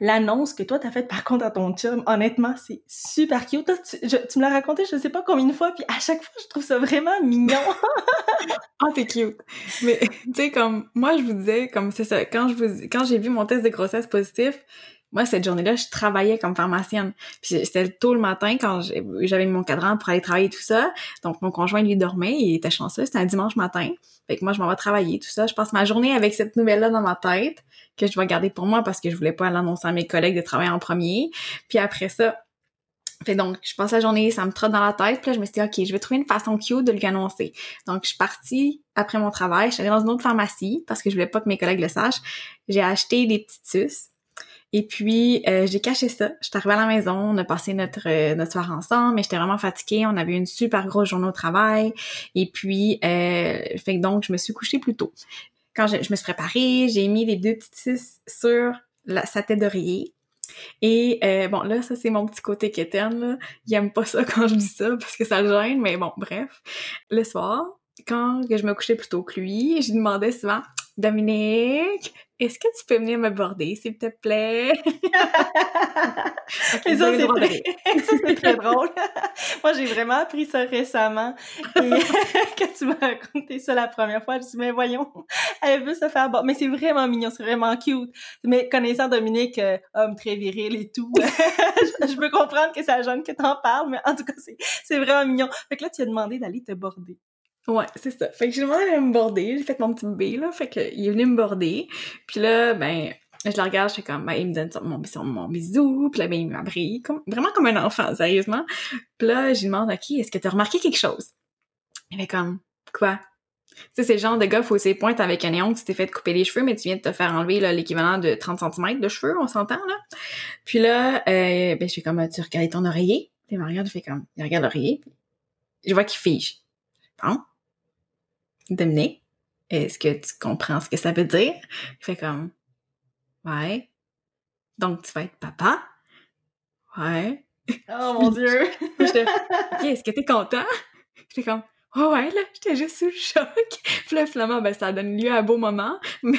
l'annonce 0.00 0.54
que 0.54 0.62
toi 0.62 0.78
t'as 0.78 0.90
faite 0.90 1.08
par 1.08 1.24
contre 1.24 1.44
à 1.44 1.50
ton 1.50 1.74
chum, 1.74 2.02
honnêtement, 2.06 2.54
c'est 2.56 2.82
super 2.86 3.46
cute. 3.46 3.70
tu, 4.00 4.38
me 4.38 4.42
l'as 4.42 4.50
raconté, 4.50 4.84
je 4.90 4.96
sais 4.96 5.08
pas 5.08 5.22
combien 5.26 5.46
de 5.46 5.52
fois, 5.52 5.72
puis 5.72 5.84
à 5.88 6.00
chaque 6.00 6.22
fois, 6.22 6.34
je 6.42 6.48
trouve 6.48 6.64
ça 6.64 6.78
vraiment 6.78 7.22
mignon. 7.22 7.58
Ah, 8.80 8.86
oh, 8.86 8.92
c'est 8.94 9.06
cute. 9.06 9.36
Mais 9.82 9.98
tu 9.98 10.32
sais, 10.36 10.50
comme 10.52 10.88
moi, 10.94 11.16
je 11.16 11.22
vous 11.24 11.32
disais, 11.32 11.66
comme 11.66 11.90
c'est 11.90 12.04
ça, 12.04 12.24
quand 12.24 12.46
je 12.46 12.54
vous, 12.54 12.82
quand 12.82 13.04
j'ai 13.04 13.18
vu 13.18 13.28
mon 13.28 13.44
test 13.44 13.64
de 13.64 13.70
grossesse 13.70 14.06
positif, 14.06 14.64
moi, 15.12 15.24
cette 15.24 15.44
journée-là, 15.44 15.76
je 15.76 15.86
travaillais 15.90 16.38
comme 16.38 16.54
pharmacienne. 16.54 17.12
Puis 17.40 17.64
c'était 17.64 17.88
tôt 17.88 18.12
le 18.12 18.20
matin 18.20 18.56
quand 18.60 18.82
j'avais 18.82 19.46
mon 19.46 19.64
cadran 19.64 19.96
pour 19.96 20.10
aller 20.10 20.20
travailler 20.20 20.50
tout 20.50 20.62
ça. 20.62 20.92
Donc, 21.22 21.40
mon 21.40 21.50
conjoint, 21.50 21.82
lui, 21.82 21.96
dormait. 21.96 22.36
Il 22.38 22.54
était 22.54 22.70
chanceux. 22.70 23.06
C'était 23.06 23.18
un 23.18 23.24
dimanche 23.24 23.56
matin. 23.56 23.88
Fait 24.26 24.36
que 24.36 24.44
moi, 24.44 24.52
je 24.52 24.60
m'en 24.60 24.68
vais 24.68 24.76
travailler, 24.76 25.18
tout 25.18 25.30
ça. 25.30 25.46
Je 25.46 25.54
passe 25.54 25.72
ma 25.72 25.86
journée 25.86 26.12
avec 26.12 26.34
cette 26.34 26.56
nouvelle-là 26.56 26.90
dans 26.90 27.00
ma 27.00 27.16
tête 27.16 27.64
que 27.96 28.06
je 28.06 28.18
vais 28.20 28.26
garder 28.26 28.50
pour 28.50 28.66
moi 28.66 28.82
parce 28.82 29.00
que 29.00 29.10
je 29.10 29.16
voulais 29.16 29.32
pas 29.32 29.50
l'annoncer 29.50 29.88
à 29.88 29.92
mes 29.92 30.06
collègues 30.06 30.36
de 30.36 30.42
travailler 30.42 30.70
en 30.70 30.78
premier. 30.78 31.30
Puis 31.68 31.78
après 31.78 32.10
ça, 32.10 32.36
fait 33.24 33.34
donc, 33.34 33.56
je 33.62 33.74
passe 33.74 33.92
la 33.92 34.00
journée, 34.00 34.30
ça 34.30 34.44
me 34.44 34.52
trotte 34.52 34.72
dans 34.72 34.84
la 34.84 34.92
tête. 34.92 35.22
Puis 35.22 35.30
là, 35.30 35.32
je 35.32 35.40
me 35.40 35.44
suis 35.46 35.54
dit, 35.54 35.62
OK, 35.62 35.86
je 35.86 35.92
vais 35.92 35.98
trouver 35.98 36.20
une 36.20 36.26
façon 36.26 36.56
cute 36.58 36.84
de 36.84 36.92
lui 36.92 37.04
annoncer. 37.06 37.52
Donc, 37.86 38.00
je 38.04 38.10
suis 38.10 38.18
partie 38.18 38.82
après 38.94 39.18
mon 39.18 39.30
travail. 39.30 39.70
Je 39.70 39.74
suis 39.74 39.80
allée 39.80 39.90
dans 39.90 40.00
une 40.00 40.10
autre 40.10 40.22
pharmacie 40.22 40.84
parce 40.86 41.02
que 41.02 41.10
je 41.10 41.14
voulais 41.14 41.26
pas 41.26 41.40
que 41.40 41.48
mes 41.48 41.58
collègues 41.58 41.80
le 41.80 41.88
sachent. 41.88 42.20
J'ai 42.68 42.82
acheté 42.82 43.26
des 43.26 43.40
petites 43.40 43.66
suces 43.66 44.10
et 44.72 44.86
puis, 44.86 45.42
euh, 45.48 45.66
j'ai 45.66 45.80
caché 45.80 46.08
ça. 46.08 46.32
Je 46.42 46.48
suis 46.48 46.56
arrivée 46.56 46.74
à 46.74 46.76
la 46.76 46.86
maison, 46.86 47.14
on 47.14 47.36
a 47.38 47.44
passé 47.44 47.72
notre, 47.72 48.06
euh, 48.06 48.34
notre 48.34 48.52
soir 48.52 48.70
ensemble, 48.70 49.14
mais 49.14 49.22
j'étais 49.22 49.38
vraiment 49.38 49.56
fatiguée. 49.56 50.04
On 50.06 50.16
avait 50.16 50.36
une 50.36 50.46
super 50.46 50.86
grosse 50.86 51.08
journée 51.08 51.28
au 51.28 51.32
travail. 51.32 51.94
Et 52.34 52.50
puis, 52.50 52.98
euh, 53.02 53.58
fait 53.78 53.96
que 53.96 54.00
donc, 54.00 54.24
je 54.24 54.32
me 54.32 54.36
suis 54.36 54.52
couchée 54.52 54.78
plus 54.78 54.94
tôt. 54.94 55.12
Quand 55.74 55.86
je, 55.86 55.96
me 55.96 56.02
suis 56.02 56.22
préparée, 56.22 56.88
j'ai 56.88 57.08
mis 57.08 57.24
les 57.24 57.36
deux 57.36 57.54
petites 57.54 58.20
sur 58.26 58.72
la, 59.06 59.24
sa 59.24 59.42
tête 59.42 59.60
d'oreiller. 59.60 60.12
Et 60.82 61.18
euh, 61.24 61.48
bon, 61.48 61.62
là, 61.62 61.80
ça, 61.80 61.96
c'est 61.96 62.10
mon 62.10 62.26
petit 62.26 62.42
côté 62.42 62.70
quétaine, 62.70 63.18
là. 63.20 63.38
Il 63.66 63.74
aime 63.74 63.92
pas 63.92 64.04
ça 64.04 64.24
quand 64.24 64.48
je 64.48 64.54
dis 64.54 64.66
ça, 64.66 64.90
parce 65.00 65.16
que 65.16 65.24
ça 65.24 65.40
le 65.40 65.48
gêne, 65.48 65.80
mais 65.80 65.96
bon, 65.96 66.12
bref. 66.18 66.62
Le 67.10 67.24
soir, 67.24 67.64
quand 68.06 68.42
je 68.50 68.66
me 68.66 68.74
couchais 68.74 68.96
plus 68.96 69.08
tôt 69.08 69.22
que 69.22 69.40
lui, 69.40 69.80
je 69.80 69.88
lui 69.88 69.98
demandais 69.98 70.32
souvent 70.32 70.60
«Dominique, 70.98 72.12
est-ce 72.40 72.58
que 72.58 72.66
tu 72.78 72.84
peux 72.86 72.96
venir 72.96 73.18
me 73.18 73.30
border, 73.30 73.74
s'il 73.76 73.96
te 73.98 74.06
plaît? 74.06 74.72
ça, 76.48 77.12
c'est 78.26 78.34
très... 78.34 78.56
drôle. 78.56 78.88
Moi, 79.62 79.72
j'ai 79.74 79.86
vraiment 79.86 80.14
appris 80.14 80.46
ça 80.46 80.60
récemment. 80.64 81.34
Et 81.76 81.90
quand 82.58 82.72
tu 82.76 82.86
m'as 82.86 82.98
raconté 83.00 83.58
ça 83.58 83.74
la 83.74 83.88
première 83.88 84.24
fois, 84.24 84.34
je 84.34 84.38
me 84.38 84.42
suis 84.42 84.50
dit, 84.52 84.58
mais 84.58 84.70
voyons, 84.72 85.08
elle 85.62 85.84
veut 85.84 85.94
se 85.94 86.08
faire 86.08 86.30
border. 86.30 86.46
Mais 86.46 86.54
c'est 86.54 86.68
vraiment 86.68 87.06
mignon, 87.06 87.30
c'est 87.30 87.42
vraiment 87.42 87.76
cute. 87.76 88.10
Mais 88.44 88.68
connaissant 88.68 89.08
Dominique, 89.08 89.58
euh, 89.58 89.78
homme 89.94 90.16
très 90.16 90.36
viril 90.36 90.76
et 90.76 90.90
tout, 90.90 91.12
je, 91.16 92.16
peux 92.16 92.30
comprendre 92.30 92.72
que 92.74 92.82
c'est 92.82 93.02
jeune 93.02 93.22
que 93.22 93.32
t'en 93.32 93.56
parles, 93.62 93.90
mais 93.90 93.98
en 94.04 94.14
tout 94.14 94.24
cas, 94.24 94.34
c'est 94.84 94.98
vraiment 94.98 95.26
mignon. 95.26 95.48
Fait 95.68 95.76
que 95.76 95.84
là, 95.84 95.90
tu 95.90 96.02
as 96.02 96.06
demandé 96.06 96.38
d'aller 96.38 96.62
te 96.62 96.72
border. 96.72 97.18
Ouais, 97.68 97.84
c'est 97.96 98.18
ça. 98.18 98.30
Fait 98.30 98.48
que 98.48 98.54
j'ai 98.54 98.62
demandé 98.62 98.84
à 98.84 98.98
me 98.98 99.12
border, 99.12 99.58
j'ai 99.58 99.62
fait 99.62 99.78
mon 99.78 99.92
petit 99.92 100.06
bébé, 100.06 100.38
là, 100.38 100.50
fait 100.50 100.68
qu'il 100.68 101.06
est 101.06 101.10
venu 101.10 101.26
me 101.26 101.36
border. 101.36 101.86
Puis 102.26 102.40
là, 102.40 102.72
ben, 102.72 103.12
je 103.44 103.50
le 103.54 103.62
regarde, 103.62 103.90
je 103.90 103.96
fais 103.96 104.02
comme, 104.02 104.24
ben, 104.24 104.32
il 104.32 104.48
me 104.48 104.54
donne 104.54 104.70
mon, 104.82 105.24
mon 105.24 105.48
bisou, 105.48 106.08
puis 106.10 106.18
là, 106.20 106.28
ben, 106.28 106.40
il 106.40 106.48
m'abrille, 106.48 107.02
comme, 107.02 107.22
vraiment 107.26 107.50
comme 107.54 107.66
un 107.66 107.84
enfant, 107.84 108.14
sérieusement. 108.14 108.64
Puis 109.18 109.28
là, 109.28 109.52
je 109.52 109.60
lui 109.60 109.66
demande, 109.66 109.90
OK, 109.90 110.10
est-ce 110.12 110.30
que 110.30 110.38
t'as 110.38 110.48
remarqué 110.48 110.80
quelque 110.80 110.96
chose? 110.98 111.32
Il 112.10 112.18
fait 112.18 112.26
comme, 112.26 112.60
quoi? 112.92 113.20
Tu 113.68 113.84
sais, 113.92 114.04
c'est 114.04 114.14
le 114.14 114.18
genre 114.18 114.38
de 114.38 114.46
gars 114.46 114.62
faussé 114.62 114.94
pointe 114.94 115.20
avec 115.20 115.44
un 115.44 115.50
néon, 115.50 115.74
tu 115.74 115.84
t'es 115.84 115.94
fait 115.94 116.10
couper 116.10 116.32
les 116.32 116.44
cheveux, 116.44 116.64
mais 116.64 116.74
tu 116.74 116.84
viens 116.88 116.96
de 116.96 117.02
te 117.02 117.12
faire 117.12 117.32
enlever 117.34 117.60
l'équivalent 117.74 118.16
de 118.16 118.34
30 118.34 118.60
cm 118.74 118.98
de 118.98 119.08
cheveux, 119.08 119.38
on 119.38 119.46
s'entend, 119.46 119.78
là. 119.86 119.94
Puis 120.64 120.78
là, 120.78 121.22
euh, 121.28 121.76
ben, 121.76 121.86
je 121.86 121.94
fais 121.94 122.02
comme, 122.02 122.26
tu 122.30 122.40
regardes 122.40 122.70
ton 122.70 122.86
oreiller? 122.86 123.30
Puis 123.46 123.56
il 123.56 123.58
me 123.58 123.66
regarde, 123.66 123.86
je 123.86 123.92
fais 123.92 124.02
comme, 124.02 124.24
il 124.36 124.42
regarde 124.42 124.64
l'oreiller. 124.64 125.02
Je 125.86 125.92
vois 125.92 126.04
qu'il 126.04 126.18
fige. 126.18 126.62
Bon, 127.22 127.38
Dominique, 128.74 129.22
est-ce 129.70 129.98
que 129.98 130.12
tu 130.14 130.38
comprends 130.40 130.80
ce 130.80 130.88
que 130.88 130.96
ça 130.96 131.12
veut 131.12 131.24
dire? 131.24 131.54
Il 132.00 132.04
fait 132.04 132.16
comme, 132.16 132.50
ouais. 133.44 133.90
Donc, 134.78 135.02
tu 135.02 135.12
vas 135.12 135.22
être 135.22 135.36
papa? 135.36 135.82
Ouais. 136.96 137.44
Oh 137.88 138.14
mon 138.14 138.30
Dieu! 138.32 138.70
je 138.98 139.86
est-ce 139.86 140.02
que 140.02 140.10
t'es 140.10 140.24
content? 140.24 140.64
Je 141.28 141.34
fais 141.34 141.42
comme, 141.42 141.62
oh 141.96 142.12
ouais, 142.12 142.30
là, 142.30 142.40
j'étais 142.54 142.76
juste 142.76 142.98
sous 142.98 143.06
le 143.06 143.10
choc. 143.12 143.48
Puis 144.06 144.16
là, 144.16 144.26
finalement, 144.26 144.60
ben, 144.60 144.74
ça 144.74 144.92
donne 144.92 145.16
lieu 145.16 145.30
à 145.30 145.38
un 145.38 145.42
beau 145.42 145.56
moment. 145.56 145.98
Mais 146.22 146.38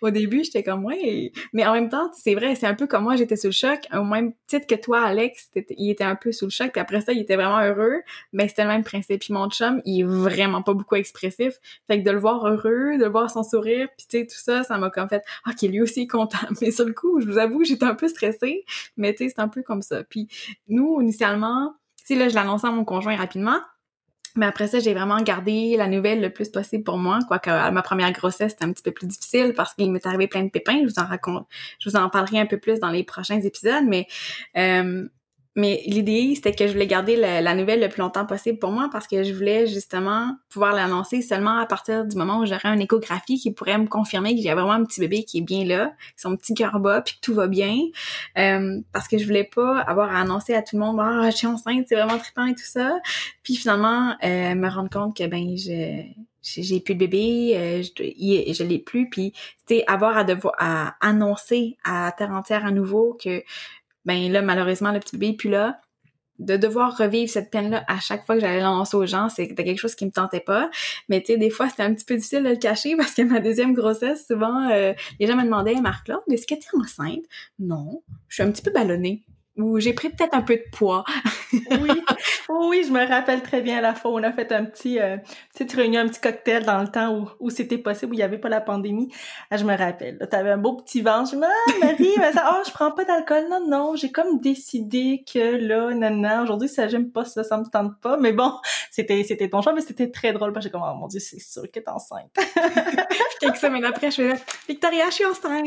au 0.00 0.10
début, 0.10 0.44
j'étais 0.44 0.62
comme, 0.62 0.84
ouais. 0.84 1.32
Mais 1.52 1.66
en 1.66 1.72
même 1.72 1.88
temps, 1.88 2.10
c'est 2.14 2.34
vrai, 2.34 2.54
c'est 2.54 2.66
un 2.66 2.74
peu 2.74 2.86
comme 2.86 3.04
moi, 3.04 3.16
j'étais 3.16 3.36
sous 3.36 3.48
le 3.48 3.52
choc. 3.52 3.80
Au 3.92 4.04
même 4.04 4.32
titre 4.46 4.66
que 4.66 4.74
toi, 4.74 5.02
Alex, 5.02 5.50
il 5.70 5.90
était 5.90 6.04
un 6.04 6.16
peu 6.16 6.32
sous 6.32 6.46
le 6.46 6.50
choc. 6.50 6.72
Puis 6.72 6.80
après 6.80 7.00
ça, 7.00 7.12
il 7.12 7.20
était 7.20 7.36
vraiment 7.36 7.60
heureux. 7.60 8.02
Mais 8.32 8.48
c'était 8.48 8.62
le 8.62 8.68
même 8.68 8.84
principe. 8.84 9.20
Puis 9.20 9.32
mon 9.32 9.48
chum, 9.50 9.82
il 9.84 10.00
est 10.00 10.04
vraiment 10.04 10.62
pas 10.62 10.74
beaucoup 10.74 10.96
expressif. 10.96 11.54
Fait 11.86 12.00
que 12.00 12.04
de 12.04 12.10
le 12.10 12.18
voir 12.18 12.46
heureux, 12.46 12.96
de 12.98 13.04
le 13.04 13.10
voir 13.10 13.30
son 13.30 13.42
sourire, 13.42 13.88
puis 13.96 14.06
tu 14.08 14.18
sais, 14.18 14.26
tout 14.26 14.38
ça, 14.38 14.62
ça 14.62 14.78
m'a 14.78 14.90
comme 14.90 15.08
fait, 15.08 15.22
qu'il 15.58 15.72
lui 15.72 15.82
aussi 15.82 16.02
est 16.02 16.06
content. 16.06 16.38
Mais 16.60 16.70
sur 16.70 16.84
le 16.84 16.92
coup, 16.92 17.20
je 17.20 17.26
vous 17.26 17.38
avoue, 17.38 17.64
j'étais 17.64 17.84
un 17.84 17.94
peu 17.94 18.08
stressée. 18.08 18.64
Mais 18.96 19.14
tu 19.14 19.24
sais, 19.24 19.32
c'est 19.34 19.40
un 19.40 19.48
peu 19.48 19.62
comme 19.62 19.82
ça. 19.82 20.04
Puis 20.04 20.28
nous, 20.68 21.00
initialement, 21.00 21.74
tu 21.98 22.04
sais, 22.06 22.14
là, 22.16 22.28
je 22.28 22.34
l'annonçais 22.34 22.66
à 22.66 22.70
mon 22.70 22.84
conjoint 22.84 23.16
rapidement. 23.16 23.58
Mais 24.36 24.46
après 24.46 24.66
ça, 24.66 24.80
j'ai 24.80 24.94
vraiment 24.94 25.20
gardé 25.22 25.76
la 25.76 25.86
nouvelle 25.86 26.20
le 26.20 26.30
plus 26.30 26.48
possible 26.48 26.82
pour 26.82 26.98
moi. 26.98 27.20
Quoique 27.28 27.50
à 27.50 27.70
ma 27.70 27.82
première 27.82 28.10
grossesse, 28.12 28.52
c'était 28.52 28.64
un 28.64 28.72
petit 28.72 28.82
peu 28.82 28.90
plus 28.90 29.06
difficile 29.06 29.54
parce 29.54 29.74
qu'il 29.74 29.92
m'est 29.92 30.04
arrivé 30.06 30.26
plein 30.26 30.42
de 30.42 30.50
pépins. 30.50 30.80
Je 30.82 30.88
vous 30.88 30.98
en 30.98 31.06
raconte, 31.06 31.46
je 31.78 31.88
vous 31.88 31.96
en 31.96 32.08
parlerai 32.10 32.40
un 32.40 32.46
peu 32.46 32.58
plus 32.58 32.80
dans 32.80 32.90
les 32.90 33.04
prochains 33.04 33.40
épisodes. 33.40 33.84
Mais 33.86 34.06
euh, 34.56 35.06
mais 35.56 35.82
l'idée, 35.86 36.32
c'était 36.34 36.52
que 36.52 36.66
je 36.66 36.72
voulais 36.72 36.88
garder 36.88 37.14
la, 37.16 37.54
nouvelle 37.54 37.80
le 37.80 37.88
plus 37.88 38.00
longtemps 38.00 38.26
possible 38.26 38.58
pour 38.58 38.72
moi 38.72 38.88
parce 38.90 39.06
que 39.06 39.22
je 39.22 39.32
voulais 39.32 39.68
justement 39.68 40.36
pouvoir 40.48 40.74
l'annoncer 40.74 41.22
seulement 41.22 41.58
à 41.58 41.66
partir 41.66 42.04
du 42.04 42.16
moment 42.16 42.40
où 42.40 42.46
j'aurais 42.46 42.68
une 42.68 42.80
échographie 42.80 43.38
qui 43.38 43.52
pourrait 43.52 43.78
me 43.78 43.86
confirmer 43.86 44.34
que 44.34 44.42
j'ai 44.42 44.52
vraiment 44.52 44.72
un 44.72 44.84
petit 44.84 45.00
bébé 45.00 45.22
qui 45.22 45.38
est 45.38 45.42
bien 45.42 45.64
là, 45.64 45.92
son 46.16 46.36
petit 46.36 46.54
cœur 46.54 46.80
bas, 46.80 47.02
puis 47.02 47.14
que 47.14 47.20
tout 47.20 47.34
va 47.34 47.46
bien. 47.46 47.76
Euh, 48.36 48.80
parce 48.92 49.06
que 49.06 49.16
je 49.16 49.24
voulais 49.24 49.44
pas 49.44 49.78
avoir 49.80 50.12
à 50.12 50.20
annoncer 50.20 50.54
à 50.54 50.62
tout 50.62 50.76
le 50.76 50.80
monde 50.80 50.98
«Ah, 51.00 51.30
je 51.30 51.36
suis 51.36 51.46
enceinte, 51.46 51.86
c'est 51.88 51.94
vraiment 51.94 52.18
trippant 52.18 52.46
et 52.46 52.54
tout 52.54 52.64
ça». 52.64 52.98
Puis 53.44 53.54
finalement, 53.54 54.16
euh, 54.24 54.54
me 54.56 54.68
rendre 54.68 54.90
compte 54.90 55.16
que 55.16 55.26
ben 55.26 55.56
je 55.56 56.02
j'ai 56.46 56.80
plus 56.80 56.94
de 56.94 56.98
bébé, 56.98 57.52
euh, 57.56 57.82
je, 57.82 58.52
je 58.52 58.64
l'ai 58.64 58.78
plus, 58.78 59.08
puis 59.08 59.32
c'était 59.60 59.82
avoir 59.86 60.18
à 60.18 60.24
devoir 60.24 60.54
à 60.58 60.94
annoncer 61.00 61.78
à 61.84 62.12
terre 62.12 62.32
entière 62.32 62.66
à 62.66 62.70
nouveau 62.70 63.16
que 63.22 63.42
ben 64.04 64.30
là, 64.30 64.42
malheureusement, 64.42 64.92
le 64.92 65.00
petit 65.00 65.16
bébé 65.16 65.32
est 65.32 65.36
plus 65.36 65.50
là. 65.50 65.80
De 66.40 66.56
devoir 66.56 66.96
revivre 66.96 67.30
cette 67.30 67.52
peine-là 67.52 67.84
à 67.86 68.00
chaque 68.00 68.26
fois 68.26 68.34
que 68.34 68.40
j'allais 68.40 68.58
l'annoncer 68.58 68.96
aux 68.96 69.06
gens, 69.06 69.28
c'était 69.28 69.62
quelque 69.62 69.78
chose 69.78 69.94
qui 69.94 70.04
me 70.04 70.10
tentait 70.10 70.40
pas. 70.40 70.68
Mais 71.08 71.20
tu 71.20 71.32
sais, 71.32 71.38
des 71.38 71.48
fois, 71.48 71.68
c'était 71.68 71.84
un 71.84 71.94
petit 71.94 72.04
peu 72.04 72.16
difficile 72.16 72.42
de 72.42 72.48
le 72.48 72.56
cacher 72.56 72.96
parce 72.98 73.14
que 73.14 73.22
ma 73.22 73.38
deuxième 73.38 73.72
grossesse, 73.72 74.26
souvent, 74.26 74.68
euh, 74.70 74.92
les 75.20 75.26
gens 75.28 75.36
me 75.36 75.44
demandaient, 75.44 75.80
Marc-Claude, 75.80 76.22
est-ce 76.30 76.46
que 76.46 76.54
es 76.54 76.60
enceinte? 76.74 77.24
Non. 77.60 78.02
Je 78.28 78.34
suis 78.34 78.42
un 78.42 78.50
petit 78.50 78.62
peu 78.62 78.72
ballonnée 78.72 79.24
ou 79.56 79.78
j'ai 79.78 79.92
pris 79.92 80.10
peut-être 80.10 80.34
un 80.34 80.42
peu 80.42 80.56
de 80.56 80.64
poids. 80.72 81.04
oui, 81.52 82.02
oui, 82.48 82.84
je 82.86 82.92
me 82.92 83.06
rappelle 83.06 83.42
très 83.42 83.60
bien 83.60 83.80
la 83.80 83.94
fois 83.94 84.10
où 84.10 84.18
on 84.18 84.22
a 84.22 84.32
fait 84.32 84.50
un 84.52 84.64
petit, 84.64 84.98
euh, 84.98 85.16
petite 85.52 85.72
réunion, 85.72 86.00
un 86.00 86.08
petit 86.08 86.20
cocktail 86.20 86.64
dans 86.64 86.80
le 86.80 86.88
temps 86.88 87.16
où, 87.16 87.28
où 87.38 87.50
c'était 87.50 87.78
possible, 87.78 88.12
où 88.12 88.14
il 88.14 88.18
n'y 88.18 88.24
avait 88.24 88.38
pas 88.38 88.48
la 88.48 88.60
pandémie. 88.60 89.12
Ah, 89.50 89.56
je 89.56 89.64
me 89.64 89.76
rappelle. 89.76 90.18
Tu 90.28 90.36
avais 90.36 90.50
un 90.50 90.56
beau 90.56 90.76
petit 90.76 91.02
ventre. 91.02 91.30
Je 91.30 91.36
me 91.36 91.42
dis, 91.42 91.46
ah, 91.46 91.86
Marie, 91.86 92.34
oh, 92.36 92.62
je 92.66 92.72
prends 92.72 92.90
pas 92.90 93.04
d'alcool. 93.04 93.46
Non, 93.48 93.64
non, 93.66 93.96
j'ai 93.96 94.10
comme 94.10 94.40
décidé 94.40 95.24
que 95.32 95.56
là, 95.56 95.94
non, 95.94 96.42
aujourd'hui, 96.42 96.68
ça, 96.68 96.88
j'aime 96.88 97.10
pas 97.10 97.24
ça, 97.24 97.44
ça 97.44 97.56
me 97.56 97.64
tente 97.64 98.00
pas. 98.00 98.16
Mais 98.16 98.32
bon, 98.32 98.52
c'était, 98.90 99.22
c'était 99.22 99.48
ton 99.48 99.62
choix, 99.62 99.72
mais 99.72 99.82
c'était 99.82 100.10
très 100.10 100.32
drôle 100.32 100.52
parce 100.52 100.66
que 100.66 100.70
j'ai 100.70 100.72
comme, 100.72 100.82
oh 100.84 100.94
mon 100.98 101.06
dieu, 101.06 101.20
c'est 101.20 101.38
sûr 101.38 101.62
que 101.62 101.68
t'es 101.68 101.88
enceinte. 101.88 102.30
Quelques 103.40 103.56
semaines 103.56 103.84
après, 103.84 104.10
je 104.10 104.16
fais, 104.16 104.34
Victoria, 104.68 105.06
je 105.10 105.14
suis 105.14 105.26
enceinte. 105.26 105.64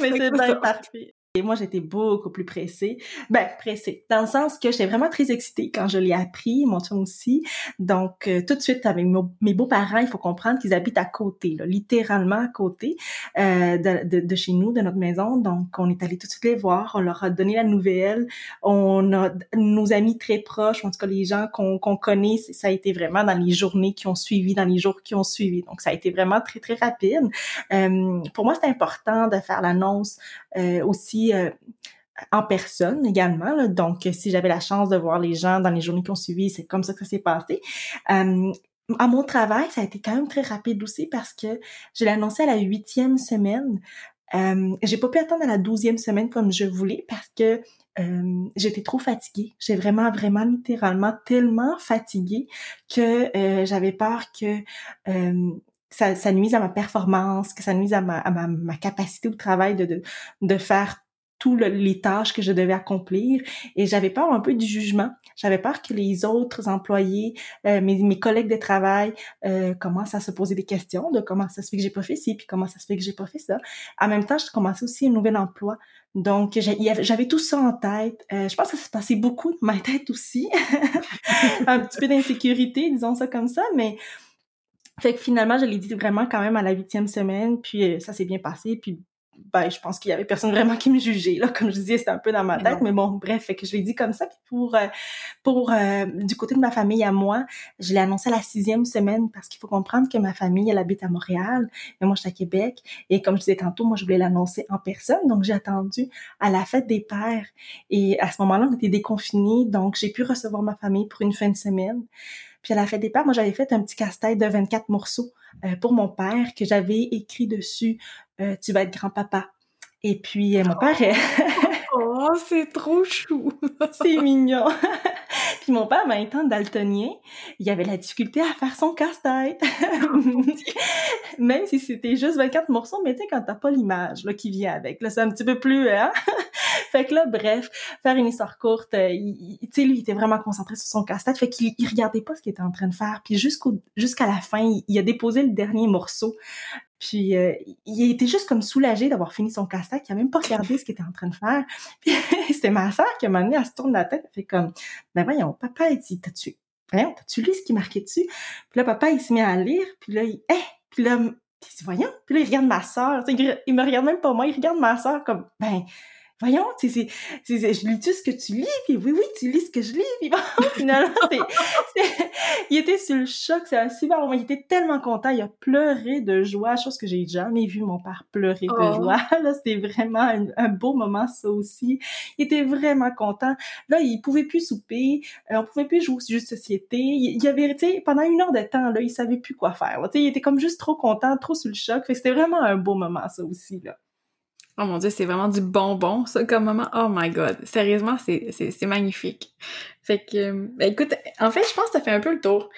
mais 0.00 0.12
c'est 0.12 0.30
bien 0.30 0.56
parfait. 0.56 1.14
Et 1.34 1.40
moi, 1.40 1.54
j'étais 1.54 1.80
beaucoup 1.80 2.28
plus 2.28 2.44
pressée. 2.44 2.98
Ben, 3.30 3.48
pressée. 3.58 4.04
Dans 4.10 4.20
le 4.20 4.26
sens 4.26 4.58
que 4.58 4.70
j'étais 4.70 4.84
vraiment 4.84 5.08
très 5.08 5.30
excitée 5.30 5.70
quand 5.70 5.88
je 5.88 5.96
l'ai 5.96 6.12
appris, 6.12 6.66
mon 6.66 6.78
chum 6.78 6.98
aussi. 6.98 7.42
Donc, 7.78 8.28
euh, 8.28 8.42
tout 8.46 8.54
de 8.54 8.60
suite, 8.60 8.84
avec 8.84 9.06
mes 9.40 9.54
beaux-parents, 9.54 10.00
il 10.00 10.08
faut 10.08 10.18
comprendre 10.18 10.58
qu'ils 10.58 10.74
habitent 10.74 10.98
à 10.98 11.06
côté, 11.06 11.56
là, 11.58 11.64
littéralement 11.64 12.44
à 12.44 12.48
côté 12.48 12.98
euh, 13.38 13.78
de, 13.78 14.34
chez 14.36 14.52
nous, 14.52 14.72
de 14.72 14.82
notre 14.82 14.98
maison. 14.98 15.38
Donc, 15.38 15.68
on 15.78 15.88
est 15.88 16.02
allé 16.02 16.18
tout 16.18 16.26
de 16.26 16.32
suite 16.32 16.44
les 16.44 16.54
voir. 16.54 16.92
On 16.96 17.00
leur 17.00 17.24
a 17.24 17.30
donné 17.30 17.54
la 17.54 17.64
nouvelle. 17.64 18.28
On 18.60 19.14
a 19.14 19.30
nos 19.56 19.90
amis 19.94 20.18
très 20.18 20.36
proches, 20.36 20.84
en 20.84 20.90
tout 20.90 20.98
cas 20.98 21.06
les 21.06 21.24
gens 21.24 21.46
qu'on 21.50 21.78
connaît, 21.96 22.36
ça 22.36 22.68
a 22.68 22.70
été 22.70 22.92
vraiment 22.92 23.24
dans 23.24 23.38
les 23.38 23.52
journées 23.52 23.94
qui 23.94 24.06
ont 24.06 24.14
suivi, 24.14 24.52
dans 24.52 24.66
les 24.66 24.76
jours 24.76 25.00
qui 25.02 25.14
ont 25.14 25.24
suivi. 25.24 25.62
Donc, 25.62 25.80
ça 25.80 25.88
a 25.88 25.92
été 25.94 26.10
vraiment 26.10 26.42
très, 26.42 26.60
très 26.60 26.74
rapide. 26.74 27.30
Euh, 27.72 28.20
pour 28.34 28.44
moi, 28.44 28.54
c'est 28.60 28.68
important 28.68 29.28
de 29.28 29.38
faire 29.38 29.62
l'annonce 29.62 30.18
euh, 30.58 30.82
euh, 31.32 31.50
en 32.30 32.42
personne 32.42 33.04
également. 33.06 33.68
Donc, 33.68 34.08
si 34.12 34.30
j'avais 34.30 34.48
la 34.48 34.60
chance 34.60 34.88
de 34.88 34.96
voir 34.96 35.18
les 35.18 35.34
gens 35.34 35.60
dans 35.60 35.70
les 35.70 35.80
journées 35.80 36.02
qui 36.02 36.10
ont 36.10 36.16
suivi, 36.16 36.50
c'est 36.50 36.64
comme 36.64 36.82
ça 36.82 36.92
que 36.92 37.00
ça 37.00 37.04
s'est 37.06 37.18
passé. 37.18 37.60
Euh, 38.10 38.52
à 38.98 39.06
mon 39.06 39.22
travail, 39.24 39.66
ça 39.70 39.80
a 39.80 39.84
été 39.84 40.00
quand 40.00 40.14
même 40.14 40.28
très 40.28 40.42
rapide 40.42 40.82
aussi 40.82 41.06
parce 41.06 41.32
que 41.32 41.60
je 41.94 42.04
l'ai 42.04 42.10
annoncé 42.10 42.42
à 42.42 42.46
la 42.46 42.58
huitième 42.58 43.16
semaine. 43.16 43.80
Euh, 44.34 44.76
j'ai 44.82 44.96
pas 44.96 45.08
pu 45.08 45.18
attendre 45.18 45.42
à 45.42 45.46
la 45.46 45.58
douzième 45.58 45.98
semaine 45.98 46.30
comme 46.30 46.52
je 46.52 46.64
voulais 46.64 47.04
parce 47.08 47.28
que 47.36 47.60
euh, 47.98 48.48
j'étais 48.56 48.82
trop 48.82 48.98
fatiguée. 48.98 49.54
J'ai 49.58 49.76
vraiment, 49.76 50.10
vraiment, 50.10 50.44
littéralement 50.44 51.14
tellement 51.26 51.78
fatiguée 51.78 52.46
que 52.94 53.30
j'avais 53.64 53.92
peur 53.92 54.24
que 54.38 54.58
ça, 55.90 56.32
nuise 56.32 56.54
à 56.54 56.60
ma 56.60 56.70
performance, 56.70 57.52
que 57.52 57.62
ça 57.62 57.74
nuise 57.74 57.92
à 57.92 58.00
ma 58.00 58.76
capacité 58.76 59.28
au 59.28 59.34
travail 59.34 59.76
de, 59.76 59.84
de, 59.84 60.02
de 60.40 60.58
faire 60.58 61.01
tous 61.42 61.56
les 61.56 62.00
tâches 62.00 62.32
que 62.32 62.40
je 62.40 62.52
devais 62.52 62.72
accomplir 62.72 63.42
et 63.74 63.84
j'avais 63.84 64.10
peur 64.10 64.32
un 64.32 64.38
peu 64.38 64.54
du 64.54 64.64
jugement. 64.64 65.10
J'avais 65.34 65.58
peur 65.58 65.82
que 65.82 65.92
les 65.92 66.24
autres 66.24 66.68
employés, 66.68 67.34
euh, 67.66 67.80
mes, 67.80 68.00
mes 68.00 68.20
collègues 68.20 68.48
de 68.48 68.54
travail 68.54 69.12
euh, 69.44 69.74
commencent 69.74 70.14
à 70.14 70.20
se 70.20 70.30
poser 70.30 70.54
des 70.54 70.62
questions 70.62 71.10
de 71.10 71.20
comment 71.20 71.48
ça 71.48 71.60
se 71.62 71.70
fait 71.70 71.78
que 71.78 71.82
j'ai 71.82 71.90
pas 71.90 72.02
fait 72.02 72.14
ci 72.14 72.36
puis 72.36 72.46
comment 72.46 72.68
ça 72.68 72.78
se 72.78 72.86
fait 72.86 72.96
que 72.96 73.02
j'ai 73.02 73.12
pas 73.12 73.26
fait 73.26 73.40
ça. 73.40 73.58
En 74.00 74.06
même 74.06 74.24
temps, 74.24 74.38
je 74.38 74.52
commençais 74.52 74.84
aussi 74.84 75.08
un 75.08 75.10
nouvel 75.10 75.36
emploi. 75.36 75.78
Donc, 76.14 76.56
j'avais 76.60 77.26
tout 77.26 77.40
ça 77.40 77.58
en 77.58 77.72
tête. 77.72 78.24
Euh, 78.32 78.48
je 78.48 78.54
pense 78.54 78.70
que 78.70 78.76
ça 78.76 78.84
se 78.84 78.90
passait 78.90 79.16
beaucoup 79.16 79.50
dans 79.50 79.58
ma 79.62 79.80
tête 79.80 80.10
aussi. 80.10 80.48
un 81.66 81.80
petit 81.80 81.98
peu 81.98 82.06
d'insécurité, 82.06 82.88
disons 82.88 83.16
ça 83.16 83.26
comme 83.26 83.48
ça, 83.48 83.64
mais 83.74 83.96
fait 85.00 85.14
que 85.14 85.20
finalement, 85.20 85.58
je 85.58 85.64
l'ai 85.64 85.78
dit 85.78 85.92
vraiment 85.94 86.26
quand 86.26 86.40
même 86.40 86.56
à 86.56 86.62
la 86.62 86.70
huitième 86.70 87.08
semaine, 87.08 87.60
puis 87.60 87.82
euh, 87.82 87.98
ça 87.98 88.12
s'est 88.12 88.26
bien 88.26 88.38
passé, 88.38 88.76
puis 88.76 89.02
ben, 89.52 89.70
je 89.70 89.80
pense 89.80 89.98
qu'il 89.98 90.10
y 90.10 90.12
avait 90.12 90.24
personne 90.24 90.50
vraiment 90.50 90.76
qui 90.76 90.90
me 90.90 90.98
jugeait, 90.98 91.36
là. 91.38 91.48
Comme 91.48 91.70
je 91.70 91.76
disais, 91.76 91.98
c'était 91.98 92.10
un 92.10 92.18
peu 92.18 92.32
dans 92.32 92.44
ma 92.44 92.58
tête, 92.58 92.80
mais 92.80 92.92
bon, 92.92 93.08
bref, 93.08 93.44
fait 93.44 93.54
que 93.54 93.66
je 93.66 93.72
l'ai 93.72 93.82
dit 93.82 93.94
comme 93.94 94.12
ça. 94.12 94.26
Puis 94.26 94.38
pour, 94.46 94.74
euh, 94.74 94.86
pour 95.42 95.70
euh, 95.72 96.06
du 96.06 96.36
côté 96.36 96.54
de 96.54 96.60
ma 96.60 96.70
famille 96.70 97.02
à 97.02 97.12
moi, 97.12 97.46
je 97.78 97.92
l'ai 97.92 98.00
annoncé 98.00 98.28
à 98.28 98.32
la 98.32 98.42
sixième 98.42 98.84
semaine 98.84 99.30
parce 99.30 99.48
qu'il 99.48 99.58
faut 99.58 99.68
comprendre 99.68 100.08
que 100.08 100.18
ma 100.18 100.34
famille, 100.34 100.70
elle 100.70 100.78
habite 100.78 101.02
à 101.02 101.08
Montréal, 101.08 101.68
mais 102.00 102.06
moi, 102.06 102.14
je 102.16 102.20
suis 102.20 102.28
à 102.28 102.32
Québec. 102.32 102.82
Et 103.10 103.22
comme 103.22 103.36
je 103.36 103.40
disais 103.40 103.56
tantôt, 103.56 103.84
moi, 103.84 103.96
je 103.96 104.04
voulais 104.04 104.18
l'annoncer 104.18 104.66
en 104.68 104.78
personne, 104.78 105.26
donc 105.26 105.42
j'ai 105.42 105.54
attendu 105.54 106.08
à 106.40 106.50
la 106.50 106.64
fête 106.64 106.86
des 106.86 107.00
pères. 107.00 107.46
Et 107.90 108.18
à 108.20 108.30
ce 108.30 108.40
moment-là, 108.42 108.68
on 108.70 108.74
était 108.74 108.88
déconfinés, 108.88 109.64
donc 109.66 109.96
j'ai 109.96 110.10
pu 110.10 110.22
recevoir 110.22 110.62
ma 110.62 110.76
famille 110.76 111.08
pour 111.08 111.22
une 111.22 111.32
fin 111.32 111.48
de 111.48 111.56
semaine. 111.56 112.02
Puis 112.62 112.72
à 112.72 112.76
la 112.76 112.86
fête 112.86 113.00
des 113.00 113.10
pères, 113.10 113.24
moi, 113.24 113.34
j'avais 113.34 113.52
fait 113.52 113.72
un 113.72 113.82
petit 113.82 113.96
casse-tête 113.96 114.38
de 114.38 114.46
24 114.46 114.88
morceaux 114.88 115.32
euh, 115.64 115.76
pour 115.76 115.92
mon 115.92 116.08
père 116.08 116.54
que 116.56 116.64
j'avais 116.64 117.02
écrit 117.10 117.46
dessus 117.46 117.98
Tu 118.62 118.72
vas 118.72 118.82
être 118.82 118.92
grand-papa». 118.92 119.48
Et 120.04 120.18
puis, 120.18 120.58
euh, 120.58 120.64
mon 120.64 120.74
père... 120.74 120.96
oh, 121.94 122.28
c'est 122.48 122.72
trop 122.72 123.04
chou! 123.04 123.52
c'est 123.92 124.16
mignon! 124.16 124.66
puis 125.60 125.72
mon 125.72 125.86
père, 125.86 126.08
ben, 126.08 126.16
étant 126.16 126.42
daltonien, 126.42 127.10
il 127.60 127.70
avait 127.70 127.84
la 127.84 127.96
difficulté 127.96 128.40
à 128.40 128.52
faire 128.58 128.74
son 128.74 128.94
casse-tête. 128.94 129.62
Même 131.38 131.66
si 131.66 131.78
c'était 131.78 132.16
juste 132.16 132.36
24 132.36 132.68
morceaux, 132.68 133.00
mais 133.04 133.14
tu 133.14 133.20
sais, 133.22 133.28
quand 133.30 133.42
t'as 133.42 133.54
pas 133.54 133.70
l'image 133.70 134.24
qui 134.36 134.50
vient 134.50 134.72
avec, 134.72 135.00
là, 135.00 135.08
c'est 135.08 135.20
un 135.20 135.30
petit 135.30 135.44
peu 135.44 135.60
plus... 135.60 135.88
Hein? 135.88 136.10
Fait 136.92 137.06
que 137.06 137.14
là, 137.14 137.24
bref, 137.24 137.70
faire 138.02 138.16
une 138.16 138.26
histoire 138.26 138.58
courte, 138.58 138.92
euh, 138.92 139.08
tu 139.08 139.68
sais, 139.72 139.84
lui, 139.84 139.96
il 139.96 140.00
était 140.00 140.12
vraiment 140.12 140.38
concentré 140.38 140.76
sur 140.76 140.86
son 140.86 141.04
casse-tête, 141.04 141.38
fait 141.38 141.48
qu'il 141.48 141.72
il 141.78 141.88
regardait 141.88 142.20
pas 142.20 142.36
ce 142.36 142.42
qu'il 142.42 142.50
était 142.50 142.60
en 142.60 142.70
train 142.70 142.86
de 142.86 142.94
faire. 142.94 143.22
Puis 143.24 143.38
jusqu'à 143.38 144.26
la 144.26 144.42
fin, 144.42 144.70
il, 144.86 144.98
a 144.98 145.02
déposé 145.02 145.42
le 145.42 145.48
dernier 145.48 145.86
morceau. 145.86 146.36
Puis 146.98 147.34
euh, 147.34 147.54
il 147.86 148.10
était 148.10 148.26
juste 148.26 148.46
comme 148.46 148.60
soulagé 148.60 149.08
d'avoir 149.08 149.32
fini 149.32 149.50
son 149.50 149.64
casse-tête, 149.64 150.04
il 150.06 150.12
a 150.12 150.14
même 150.16 150.28
pas 150.28 150.40
regardé 150.40 150.76
ce 150.76 150.84
qu'il 150.84 150.92
était 150.92 151.02
en 151.02 151.12
train 151.12 151.28
de 151.28 151.34
faire. 151.34 151.64
Puis 152.02 152.12
c'était 152.52 152.70
ma 152.70 152.92
soeur 152.92 153.06
qui 153.18 153.26
m'a 153.26 153.38
amené 153.38 153.56
à 153.56 153.64
se 153.64 153.72
tourner 153.72 153.94
la 153.94 154.04
tête, 154.04 154.28
fait 154.34 154.44
comme, 154.44 154.74
ben 155.14 155.24
voyons, 155.24 155.54
papa, 155.54 155.88
il 155.88 155.98
dit, 155.98 156.20
t'as-tu, 156.20 156.56
hein, 156.92 157.14
t'as-tu 157.16 157.40
lu 157.40 157.54
ce 157.54 157.62
qui 157.62 157.72
marquait 157.72 158.02
dessus? 158.02 158.26
Puis 158.70 158.78
là, 158.78 158.84
papa, 158.84 159.08
il 159.08 159.20
se 159.20 159.32
met 159.32 159.40
à 159.40 159.56
lire, 159.56 159.86
puis 159.98 160.12
là, 160.12 160.24
il, 160.24 160.42
eh! 160.50 160.62
Puis 160.90 161.04
là, 161.04 161.16
dit, 161.16 161.84
voyons, 161.84 162.12
puis 162.26 162.34
là, 162.34 162.40
il 162.42 162.46
regarde 162.46 162.66
ma 162.66 162.82
soeur, 162.82 163.24
il, 163.28 163.58
il 163.66 163.74
me 163.74 163.82
regarde 163.82 164.04
même 164.04 164.20
pas 164.20 164.32
moi, 164.32 164.46
il 164.46 164.54
regarde 164.54 164.78
ma 164.78 164.96
soeur 164.98 165.24
comme, 165.24 165.46
ben, 165.58 165.82
voyons, 166.42 166.66
c'est, 166.76 166.88
c'est, 166.88 167.08
je 167.46 167.86
lis-tu 167.86 168.12
ce 168.12 168.22
que 168.22 168.32
tu 168.32 168.54
lis? 168.54 168.66
Puis 168.86 168.96
oui, 168.96 169.12
oui, 169.12 169.24
tu 169.38 169.50
lis 169.50 169.60
ce 169.60 169.70
que 169.70 169.80
je 169.80 169.92
lis. 169.92 170.02
Puis 170.20 170.28
bon, 170.28 170.38
finalement, 170.74 171.14
c'est, 171.30 172.02
il 172.70 172.78
était 172.78 172.98
sur 172.98 173.16
le 173.16 173.26
choc, 173.26 173.62
c'est 173.66 173.78
un 173.78 173.88
super 173.88 174.18
moment. 174.18 174.32
Il 174.32 174.42
était 174.42 174.64
tellement 174.68 175.00
content, 175.00 175.30
il 175.30 175.40
a 175.40 175.48
pleuré 175.48 176.20
de 176.20 176.42
joie, 176.42 176.76
chose 176.76 176.98
que 176.98 177.06
j'ai 177.06 177.26
jamais 177.26 177.66
vu 177.66 177.82
mon 177.82 177.98
père 177.98 178.24
pleurer 178.32 178.66
de 178.66 178.72
oh. 178.76 178.94
joie. 178.94 179.18
Là, 179.42 179.54
c'était 179.54 179.76
vraiment 179.76 180.28
un, 180.56 180.68
beau 180.68 180.94
moment, 180.94 181.28
ça 181.28 181.48
aussi. 181.48 182.00
Il 182.38 182.46
était 182.46 182.64
vraiment 182.64 183.12
content. 183.12 183.54
Là, 183.88 184.00
il 184.00 184.20
pouvait 184.20 184.44
plus 184.44 184.66
souper, 184.66 185.20
euh, 185.50 185.58
on 185.58 185.64
pouvait 185.64 185.86
plus 185.86 186.02
jouer 186.02 186.16
au 186.16 186.20
sujet 186.20 186.40
de 186.40 186.46
société. 186.46 186.98
Il, 186.98 187.42
y 187.42 187.48
avait, 187.48 187.74
tu 187.76 187.86
sais, 187.86 188.02
pendant 188.04 188.22
une 188.22 188.40
heure 188.40 188.52
de 188.52 188.62
temps, 188.62 188.90
là, 188.90 189.00
il 189.00 189.10
savait 189.10 189.36
plus 189.36 189.54
quoi 189.54 189.72
faire. 189.72 190.00
Tu 190.04 190.18
sais, 190.18 190.24
il 190.24 190.26
était 190.26 190.40
comme 190.40 190.58
juste 190.58 190.80
trop 190.80 190.96
content, 190.96 191.36
trop 191.36 191.54
sous 191.54 191.68
le 191.68 191.74
choc. 191.74 192.04
Fait 192.04 192.14
que 192.14 192.16
c'était 192.16 192.32
vraiment 192.32 192.62
un 192.62 192.76
beau 192.76 192.94
moment, 192.94 193.28
ça 193.28 193.44
aussi, 193.44 193.80
là. 193.84 193.96
Oh 194.78 194.84
mon 194.84 194.98
dieu, 194.98 195.10
c'est 195.10 195.26
vraiment 195.26 195.48
du 195.48 195.60
bonbon, 195.60 196.24
ça, 196.24 196.44
comme 196.44 196.64
moment. 196.64 196.88
Oh 196.94 197.08
my 197.10 197.30
god. 197.30 197.58
Sérieusement, 197.64 198.16
c'est, 198.18 198.86
magnifique. 198.86 199.54
Fait 200.02 200.24
que, 200.24 200.52
ben, 200.76 200.90
écoute, 200.90 201.14
en 201.38 201.50
fait, 201.50 201.62
je 201.68 201.74
pense 201.74 201.86
que 201.86 201.92
ça 201.92 202.00
fait 202.00 202.10
un 202.10 202.20
peu 202.20 202.32
le 202.32 202.40
tour. 202.40 202.70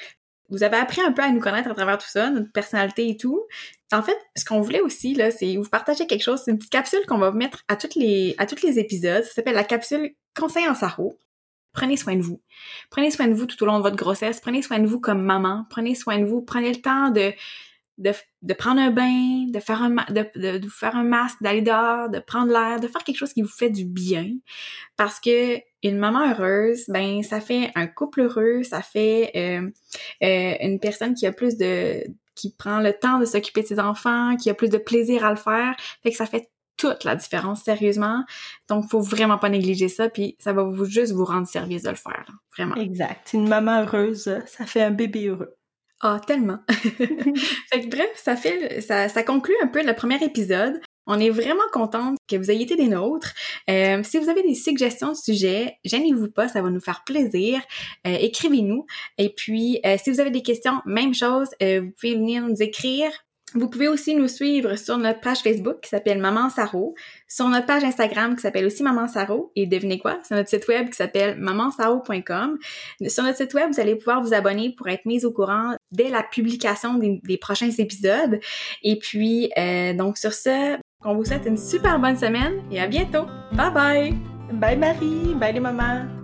Vous 0.51 0.63
avez 0.63 0.77
appris 0.77 1.01
un 1.01 1.13
peu 1.13 1.23
à 1.23 1.31
nous 1.31 1.41
connaître 1.41 1.71
à 1.71 1.75
travers 1.75 1.99
tout 1.99 2.09
ça, 2.09 2.31
notre 2.31 2.51
personnalité 2.53 3.09
et 3.09 3.17
tout. 3.17 3.47
En 3.93 4.03
fait, 4.03 4.19
ce 4.37 4.45
qu'on 4.45 4.61
voulait 4.61 4.81
aussi, 4.81 5.15
là, 5.15 5.31
c'est 5.31 5.57
vous 5.57 5.69
partager 5.69 6.07
quelque 6.07 6.23
chose. 6.23 6.43
C'est 6.45 6.51
une 6.51 6.59
petite 6.59 6.73
capsule 6.73 7.07
qu'on 7.07 7.19
va 7.19 7.31
mettre 7.31 7.63
à 7.69 7.79
les, 7.97 8.35
à 8.39 8.47
tous 8.47 8.63
les 8.63 8.79
épisodes. 8.79 9.23
Ça 9.23 9.33
s'appelle 9.33 9.55
la 9.55 9.65
capsule 9.65 10.15
Conseil 10.37 10.69
en 10.69 10.75
sarreau. 10.75 11.17
Prenez 11.73 11.97
soin 11.97 12.17
de 12.17 12.23
vous. 12.23 12.43
Prenez 12.91 13.11
soin 13.11 13.29
de 13.29 13.35
vous 13.35 13.47
tout 13.47 13.61
au 13.63 13.67
long 13.67 13.79
de 13.79 13.83
votre 13.83 13.97
grossesse. 13.97 14.41
Prenez 14.41 14.63
soin 14.63 14.81
de 14.81 14.87
vous 14.87 15.01
comme 15.01 15.23
maman. 15.23 15.65
Prenez 15.71 15.95
soin 15.95 16.19
de 16.19 16.25
vous. 16.25 16.43
Prenez 16.43 16.73
le 16.73 16.81
temps 16.81 17.11
de, 17.11 17.33
de, 17.99 18.13
de, 18.43 18.55
prendre 18.55 18.81
un 18.81 18.91
bain, 18.91 19.47
de 19.49 19.61
faire 19.61 19.83
un, 19.83 19.91
de, 19.91 20.27
de, 20.35 20.59
de 20.59 20.69
faire 20.69 20.97
un 20.97 21.05
masque, 21.05 21.43
d'aller 21.43 21.63
dehors, 21.63 22.11
de 22.11 22.19
prendre 22.19 22.53
l'air, 22.53 22.81
de 22.81 22.89
faire 22.89 23.05
quelque 23.05 23.19
chose 23.19 23.33
qui 23.33 23.43
vous 23.43 23.49
fait 23.49 23.71
du 23.71 23.85
bien. 23.85 24.31
Parce 24.97 25.21
que 25.21 25.59
une 25.83 25.99
maman 25.99 26.31
heureuse, 26.31 26.85
ben 26.89 27.23
ça 27.23 27.41
fait 27.41 27.71
un 27.75 27.87
couple 27.87 28.23
heureux, 28.23 28.63
ça 28.63 28.83
fait 28.83 29.31
euh, 29.37 29.71
euh, 30.23 30.55
une 30.61 30.81
personne 30.81 31.15
qui 31.15 31.27
a 31.27 31.33
plus 31.33 31.57
de 31.57 32.03
qui 32.35 32.53
prend 32.53 32.81
le 32.81 32.93
temps 32.93 33.21
de 33.21 33.25
s'occuper 33.27 33.63
de 33.63 33.69
ses 33.69 33.79
enfants, 33.79 34.37
qui 34.37 34.51
a 34.51 34.55
plus 34.55 34.69
de 34.69 34.79
plaisir 34.79 35.25
à 35.25 35.31
le 35.31 35.37
faire, 35.37 35.77
fait 36.03 36.11
que 36.11 36.17
ça 36.17 36.27
fait 36.27 36.51
toute 36.77 37.05
la 37.05 37.15
différence 37.15 37.63
sérieusement. 37.63 38.25
Donc 38.69 38.89
faut 38.91 39.01
vraiment 39.01 39.39
pas 39.39 39.49
négliger 39.49 39.89
ça 39.89 40.09
puis 40.09 40.37
ça 40.41 40.53
va 40.53 40.65
vous 40.65 40.85
juste 40.85 41.13
vous 41.13 41.25
rendre 41.25 41.47
service 41.47 41.83
de 41.83 41.91
le 41.91 41.97
faire, 41.97 42.27
vraiment. 42.57 42.75
Exact. 42.75 43.33
Une 43.33 43.49
maman 43.49 43.83
heureuse, 43.83 44.41
ça 44.47 44.67
fait 44.67 44.83
un 44.83 44.91
bébé 44.91 45.29
heureux. 45.29 45.55
Ah, 46.07 46.21
tellement. 46.27 46.59
fait 46.69 47.81
que 47.81 47.89
bref, 47.89 48.11
ça 49.11 49.23
conclut 49.23 49.55
un 49.63 49.69
peu 49.69 49.83
le 49.83 49.95
premier 49.95 50.23
épisode. 50.23 50.79
On 51.07 51.19
est 51.19 51.31
vraiment 51.31 51.65
contente 51.73 52.19
que 52.29 52.37
vous 52.37 52.51
ayez 52.51 52.65
été 52.65 52.77
des 52.77 52.89
nôtres. 52.89 53.33
Euh, 53.71 54.03
si 54.03 54.19
vous 54.19 54.29
avez 54.29 54.43
des 54.43 54.55
suggestions 54.55 55.13
de 55.13 55.17
sujets, 55.17 55.79
gênez-vous 55.85 56.31
pas, 56.31 56.49
ça 56.49 56.61
va 56.61 56.69
nous 56.69 56.81
faire 56.81 57.05
plaisir. 57.05 57.59
Euh, 58.07 58.19
écrivez-nous. 58.21 58.85
Et 59.17 59.31
puis, 59.31 59.81
euh, 59.87 59.97
si 60.03 60.11
vous 60.11 60.21
avez 60.21 60.31
des 60.31 60.43
questions, 60.43 60.83
même 60.85 61.15
chose, 61.15 61.49
vous 61.61 61.91
pouvez 61.99 62.17
venir 62.17 62.47
nous 62.47 62.63
écrire 62.63 63.11
vous 63.55 63.69
pouvez 63.69 63.89
aussi 63.89 64.15
nous 64.17 64.29
suivre 64.29 64.77
sur 64.77 64.99
notre 64.99 65.21
page 65.21 65.39
Facebook 65.39 65.81
qui 65.81 65.89
s'appelle 65.89 66.19
Maman 66.19 66.51
Saro, 66.51 66.95
sur 67.29 67.49
notre 67.49 67.67
page 67.67 67.85
Instagram 67.85 68.35
qui 68.35 68.43
s'appelle 68.43 68.67
aussi 68.67 68.83
Maman 68.83 69.09
Saro, 69.09 69.53
et 69.55 69.67
devinez 69.67 69.99
quoi, 69.99 70.19
c'est 70.23 70.35
notre 70.35 70.49
site 70.49 70.67
web 70.69 70.89
qui 70.89 70.97
s'appelle 70.97 71.39
mamansaro.com. 71.39 72.59
Sur 73.07 73.25
notre 73.25 73.37
site 73.37 73.55
web, 73.55 73.71
vous 73.73 73.81
allez 73.81 73.97
pouvoir 73.97 74.23
vous 74.23 74.35
abonner 74.35 74.75
pour 74.77 74.89
être 74.89 75.07
mis 75.07 75.25
au 75.25 75.33
courant 75.33 75.77
dès 75.93 76.09
la 76.09 76.23
publication 76.23 76.95
des, 76.95 77.39
prochains 77.39 77.71
épisodes. 77.71 78.41
Et 78.83 78.99
puis, 78.99 79.51
euh, 79.59 79.93
donc 79.93 80.19
sur 80.19 80.33
ce, 80.33 80.77
on 81.05 81.15
vous 81.15 81.25
souhaite 81.25 81.47
une 81.47 81.59
super 81.59 81.99
bonne 81.99 82.17
semaine 82.17 82.63
et 82.71 82.81
à 82.81 82.87
bientôt. 82.87 83.27
Bye 83.53 83.73
bye! 83.73 84.15
Bye 84.53 84.77
Marie, 84.77 85.35
bye 85.35 85.53
les 85.53 85.61
mamans! 85.61 86.24